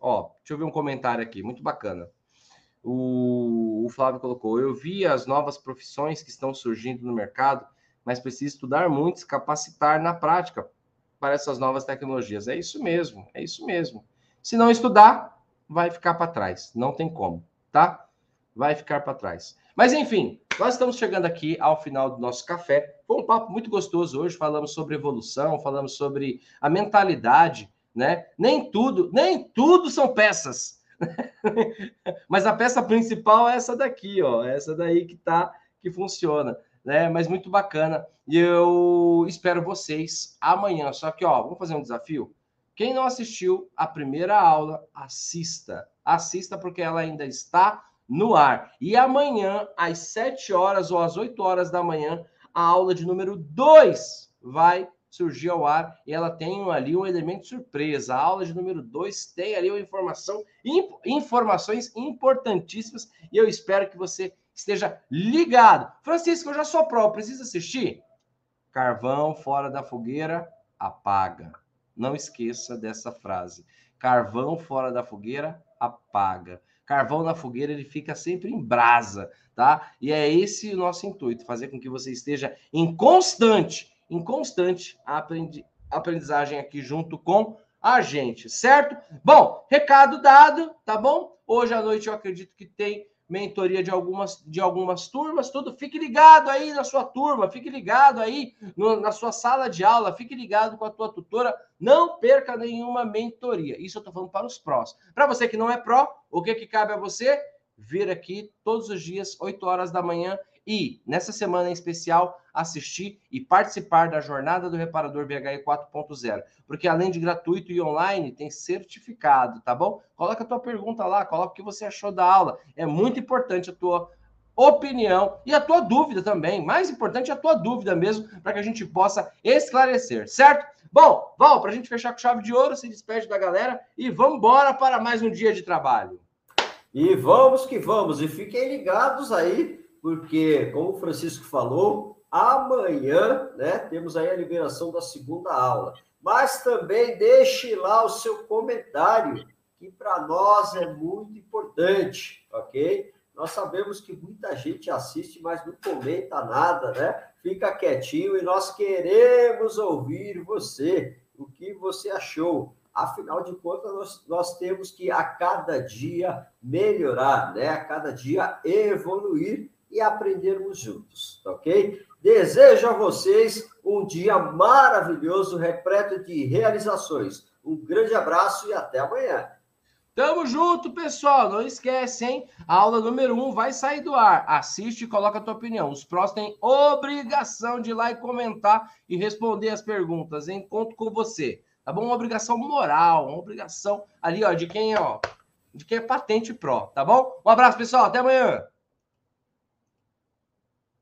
Ó, 0.00 0.30
deixa 0.38 0.54
eu 0.54 0.58
ver 0.58 0.64
um 0.64 0.70
comentário 0.70 1.22
aqui, 1.22 1.42
muito 1.42 1.62
bacana. 1.62 2.08
O 2.82 3.23
Flávio 3.94 4.20
colocou: 4.20 4.58
Eu 4.58 4.74
vi 4.74 5.06
as 5.06 5.26
novas 5.26 5.56
profissões 5.56 6.22
que 6.22 6.30
estão 6.30 6.52
surgindo 6.52 7.06
no 7.06 7.12
mercado, 7.12 7.66
mas 8.04 8.20
preciso 8.20 8.56
estudar 8.56 8.88
muito, 8.88 9.20
se 9.20 9.26
capacitar 9.26 10.02
na 10.02 10.12
prática 10.12 10.68
para 11.18 11.34
essas 11.34 11.58
novas 11.58 11.84
tecnologias. 11.84 12.48
É 12.48 12.56
isso 12.56 12.82
mesmo, 12.82 13.26
é 13.32 13.42
isso 13.42 13.64
mesmo. 13.64 14.04
Se 14.42 14.56
não 14.56 14.70
estudar, 14.70 15.42
vai 15.68 15.90
ficar 15.90 16.14
para 16.14 16.30
trás. 16.30 16.70
Não 16.74 16.92
tem 16.92 17.12
como, 17.12 17.42
tá? 17.72 18.06
Vai 18.54 18.74
ficar 18.74 19.00
para 19.00 19.14
trás. 19.14 19.56
Mas 19.74 19.92
enfim, 19.92 20.40
nós 20.58 20.74
estamos 20.74 20.96
chegando 20.96 21.24
aqui 21.24 21.56
ao 21.60 21.80
final 21.82 22.10
do 22.10 22.20
nosso 22.20 22.44
café. 22.44 23.00
Foi 23.06 23.16
um 23.16 23.26
papo 23.26 23.50
muito 23.50 23.70
gostoso 23.70 24.20
hoje. 24.20 24.36
Falamos 24.36 24.74
sobre 24.74 24.94
evolução, 24.94 25.58
falamos 25.60 25.96
sobre 25.96 26.40
a 26.60 26.68
mentalidade, 26.68 27.72
né? 27.94 28.26
Nem 28.38 28.70
tudo, 28.70 29.10
nem 29.12 29.42
tudo 29.48 29.90
são 29.90 30.12
peças. 30.12 30.80
Mas 32.28 32.46
a 32.46 32.54
peça 32.54 32.82
principal 32.82 33.48
é 33.48 33.56
essa 33.56 33.76
daqui, 33.76 34.22
ó, 34.22 34.44
essa 34.44 34.74
daí 34.74 35.06
que 35.06 35.16
tá 35.16 35.52
que 35.80 35.90
funciona, 35.90 36.56
né? 36.84 37.08
Mas 37.08 37.28
muito 37.28 37.50
bacana. 37.50 38.06
E 38.26 38.38
eu 38.38 39.26
espero 39.28 39.62
vocês 39.62 40.36
amanhã. 40.40 40.92
Só 40.92 41.10
que, 41.10 41.24
ó, 41.24 41.42
vamos 41.42 41.58
fazer 41.58 41.74
um 41.74 41.82
desafio. 41.82 42.34
Quem 42.74 42.94
não 42.94 43.04
assistiu 43.04 43.70
a 43.76 43.86
primeira 43.86 44.40
aula, 44.40 44.84
assista. 44.94 45.86
Assista 46.04 46.58
porque 46.58 46.82
ela 46.82 47.00
ainda 47.00 47.24
está 47.24 47.84
no 48.08 48.34
ar. 48.34 48.72
E 48.80 48.96
amanhã, 48.96 49.68
às 49.76 49.98
7 49.98 50.52
horas 50.52 50.90
ou 50.90 50.98
às 50.98 51.16
8 51.16 51.40
horas 51.42 51.70
da 51.70 51.82
manhã, 51.82 52.24
a 52.52 52.62
aula 52.62 52.94
de 52.94 53.06
número 53.06 53.36
2 53.36 54.32
vai 54.42 54.88
surgir 55.14 55.48
ao 55.48 55.64
ar 55.64 55.96
e 56.04 56.12
ela 56.12 56.28
tem 56.28 56.68
ali 56.72 56.96
um 56.96 57.06
elemento 57.06 57.46
surpresa. 57.46 58.14
A 58.14 58.20
aula 58.20 58.44
de 58.44 58.52
número 58.52 58.82
2 58.82 59.26
tem 59.26 59.54
ali 59.54 59.70
uma 59.70 59.78
informação, 59.78 60.44
informações 61.06 61.94
importantíssimas 61.94 63.08
e 63.32 63.36
eu 63.36 63.46
espero 63.46 63.88
que 63.88 63.96
você 63.96 64.34
esteja 64.52 65.00
ligado. 65.08 65.92
Francisco, 66.02 66.50
eu 66.50 66.54
já 66.54 66.64
sou 66.64 66.86
pró, 66.86 67.10
precisa 67.10 67.44
assistir? 67.44 68.02
Carvão 68.72 69.36
fora 69.36 69.70
da 69.70 69.84
fogueira, 69.84 70.52
apaga. 70.76 71.52
Não 71.96 72.16
esqueça 72.16 72.76
dessa 72.76 73.12
frase. 73.12 73.64
Carvão 74.00 74.58
fora 74.58 74.90
da 74.90 75.04
fogueira, 75.04 75.62
apaga. 75.78 76.60
Carvão 76.84 77.22
na 77.22 77.36
fogueira, 77.36 77.72
ele 77.72 77.84
fica 77.84 78.16
sempre 78.16 78.50
em 78.50 78.60
brasa, 78.60 79.30
tá? 79.54 79.92
E 80.00 80.12
é 80.12 80.28
esse 80.28 80.74
o 80.74 80.76
nosso 80.76 81.06
intuito, 81.06 81.46
fazer 81.46 81.68
com 81.68 81.78
que 81.78 81.88
você 81.88 82.10
esteja 82.10 82.54
em 82.72 82.94
constante, 82.94 83.93
em 84.14 84.22
constante 84.22 84.98
aprendizagem 85.90 86.58
aqui 86.58 86.80
junto 86.80 87.18
com 87.18 87.56
a 87.82 88.00
gente, 88.00 88.48
certo? 88.48 88.96
Bom, 89.24 89.66
recado 89.68 90.22
dado, 90.22 90.74
tá 90.84 90.96
bom? 90.96 91.36
Hoje 91.46 91.74
à 91.74 91.82
noite 91.82 92.06
eu 92.06 92.14
acredito 92.14 92.54
que 92.56 92.64
tem 92.64 93.06
mentoria 93.28 93.82
de 93.82 93.90
algumas, 93.90 94.42
de 94.46 94.60
algumas 94.60 95.08
turmas, 95.08 95.50
tudo. 95.50 95.76
Fique 95.76 95.98
ligado 95.98 96.48
aí 96.48 96.72
na 96.72 96.84
sua 96.84 97.04
turma, 97.04 97.50
fique 97.50 97.68
ligado 97.68 98.20
aí 98.20 98.54
no, 98.76 99.00
na 99.00 99.10
sua 99.10 99.32
sala 99.32 99.68
de 99.68 99.84
aula, 99.84 100.14
fique 100.14 100.34
ligado 100.34 100.78
com 100.78 100.84
a 100.84 100.90
tua 100.90 101.12
tutora. 101.12 101.54
Não 101.78 102.18
perca 102.20 102.56
nenhuma 102.56 103.04
mentoria. 103.04 103.76
Isso 103.80 103.98
eu 103.98 104.00
estou 104.00 104.14
falando 104.14 104.30
para 104.30 104.46
os 104.46 104.58
prós. 104.58 104.96
Para 105.14 105.26
você 105.26 105.48
que 105.48 105.56
não 105.56 105.70
é 105.70 105.76
pró, 105.76 106.08
o 106.30 106.40
que, 106.40 106.54
que 106.54 106.66
cabe 106.66 106.92
a 106.92 106.96
você? 106.96 107.40
Vir 107.76 108.08
aqui 108.08 108.52
todos 108.62 108.88
os 108.88 109.02
dias, 109.02 109.36
8 109.40 109.66
horas 109.66 109.90
da 109.90 110.00
manhã, 110.00 110.38
e, 110.66 111.02
nessa 111.06 111.32
semana 111.32 111.68
em 111.68 111.72
especial, 111.72 112.38
assistir 112.54 113.20
e 113.30 113.40
participar 113.40 114.08
da 114.08 114.20
jornada 114.20 114.70
do 114.70 114.76
reparador 114.76 115.26
VHE 115.26 115.64
4.0. 115.64 116.42
Porque 116.66 116.86
além 116.86 117.10
de 117.10 117.18
gratuito 117.18 117.72
e 117.72 117.82
online, 117.82 118.30
tem 118.30 118.48
certificado, 118.48 119.60
tá 119.60 119.74
bom? 119.74 120.00
Coloca 120.14 120.44
a 120.44 120.46
tua 120.46 120.60
pergunta 120.60 121.04
lá, 121.04 121.26
coloca 121.26 121.50
o 121.50 121.54
que 121.54 121.62
você 121.62 121.84
achou 121.84 122.12
da 122.12 122.24
aula. 122.24 122.58
É 122.76 122.86
muito 122.86 123.18
importante 123.18 123.70
a 123.70 123.74
tua 123.74 124.08
opinião 124.54 125.38
e 125.44 125.52
a 125.52 125.60
tua 125.60 125.80
dúvida 125.80 126.22
também. 126.22 126.64
Mais 126.64 126.88
importante 126.88 127.32
a 127.32 127.36
tua 127.36 127.54
dúvida 127.54 127.96
mesmo, 127.96 128.28
para 128.40 128.52
que 128.52 128.60
a 128.60 128.62
gente 128.62 128.86
possa 128.86 129.32
esclarecer, 129.42 130.28
certo? 130.28 130.72
Bom, 130.92 131.34
Val, 131.36 131.60
para 131.60 131.72
a 131.72 131.74
gente 131.74 131.88
fechar 131.88 132.12
com 132.12 132.18
chave 132.18 132.40
de 132.40 132.54
ouro, 132.54 132.76
se 132.76 132.88
despede 132.88 133.26
da 133.26 133.36
galera 133.36 133.80
e 133.98 134.10
vamos 134.10 134.36
embora 134.36 134.72
para 134.72 135.00
mais 135.00 135.22
um 135.22 135.30
dia 135.30 135.52
de 135.52 135.62
trabalho. 135.62 136.20
E 136.94 137.16
vamos 137.16 137.66
que 137.66 137.80
vamos, 137.80 138.22
e 138.22 138.28
fiquem 138.28 138.68
ligados 138.76 139.32
aí 139.32 139.84
porque, 140.00 140.66
como 140.66 140.90
o 140.90 141.00
Francisco 141.00 141.46
falou, 141.46 142.22
amanhã 142.34 143.52
né, 143.54 143.78
temos 143.78 144.16
aí 144.16 144.28
a 144.28 144.34
liberação 144.34 144.90
da 144.90 145.00
segunda 145.00 145.52
aula. 145.52 145.94
Mas 146.20 146.64
também 146.64 147.16
deixe 147.16 147.76
lá 147.76 148.04
o 148.04 148.08
seu 148.08 148.42
comentário, 148.44 149.46
que 149.78 149.88
para 149.92 150.26
nós 150.26 150.74
é 150.74 150.92
muito 150.92 151.38
importante, 151.38 152.44
ok? 152.52 153.12
Nós 153.36 153.52
sabemos 153.52 154.00
que 154.00 154.12
muita 154.16 154.56
gente 154.56 154.90
assiste, 154.90 155.40
mas 155.40 155.64
não 155.64 155.74
comenta 155.84 156.44
nada, 156.44 156.90
né? 156.92 157.28
Fica 157.40 157.72
quietinho 157.72 158.36
e 158.36 158.42
nós 158.42 158.74
queremos 158.74 159.78
ouvir 159.78 160.42
você, 160.42 161.16
o 161.38 161.46
que 161.46 161.72
você 161.74 162.10
achou. 162.10 162.74
Afinal 162.92 163.44
de 163.44 163.54
contas, 163.54 163.92
nós, 163.92 164.24
nós 164.26 164.58
temos 164.58 164.90
que 164.90 165.08
a 165.08 165.22
cada 165.22 165.78
dia 165.78 166.48
melhorar, 166.60 167.54
né? 167.54 167.68
A 167.68 167.84
cada 167.84 168.12
dia 168.12 168.58
evoluir 168.64 169.70
e 169.88 170.00
aprendermos 170.00 170.78
juntos, 170.78 171.40
ok? 171.46 172.04
Desejo 172.24 172.88
a 172.88 172.94
vocês 172.94 173.68
um 173.84 174.06
dia 174.06 174.38
maravilhoso, 174.38 175.58
repleto 175.58 176.24
de 176.24 176.46
realizações. 176.46 177.44
Um 177.62 177.76
grande 177.76 178.14
abraço 178.14 178.66
e 178.66 178.72
até 178.72 178.98
amanhã. 178.98 179.46
Tamo 180.14 180.46
junto, 180.46 180.94
pessoal. 180.94 181.50
Não 181.50 181.60
esquece, 181.60 182.24
hein? 182.24 182.48
A 182.66 182.76
aula 182.76 182.98
número 183.02 183.34
1 183.34 183.48
um 183.48 183.52
vai 183.52 183.74
sair 183.74 184.00
do 184.00 184.14
ar. 184.14 184.42
Assiste 184.48 185.04
e 185.04 185.06
coloca 185.06 185.36
a 185.36 185.40
tua 185.42 185.52
opinião. 185.52 185.90
Os 185.90 186.02
prós 186.02 186.32
têm 186.32 186.56
obrigação 186.62 187.78
de 187.78 187.90
ir 187.90 187.94
lá 187.94 188.10
e 188.10 188.16
comentar 188.16 188.90
e 189.06 189.18
responder 189.18 189.68
as 189.68 189.82
perguntas, 189.82 190.48
hein? 190.48 190.66
Conto 190.66 190.96
com 190.96 191.10
você. 191.10 191.62
Tá 191.84 191.92
bom? 191.92 192.06
Uma 192.06 192.14
obrigação 192.14 192.56
moral, 192.56 193.28
uma 193.28 193.36
obrigação 193.36 194.02
ali, 194.22 194.42
ó, 194.42 194.54
de 194.54 194.66
quem, 194.66 194.96
ó, 194.96 195.20
de 195.74 195.84
quem 195.84 195.98
é 195.98 196.00
patente 196.00 196.54
pró, 196.54 196.86
tá 196.86 197.04
bom? 197.04 197.38
Um 197.44 197.50
abraço, 197.50 197.76
pessoal. 197.76 198.06
Até 198.06 198.20
amanhã. 198.20 198.64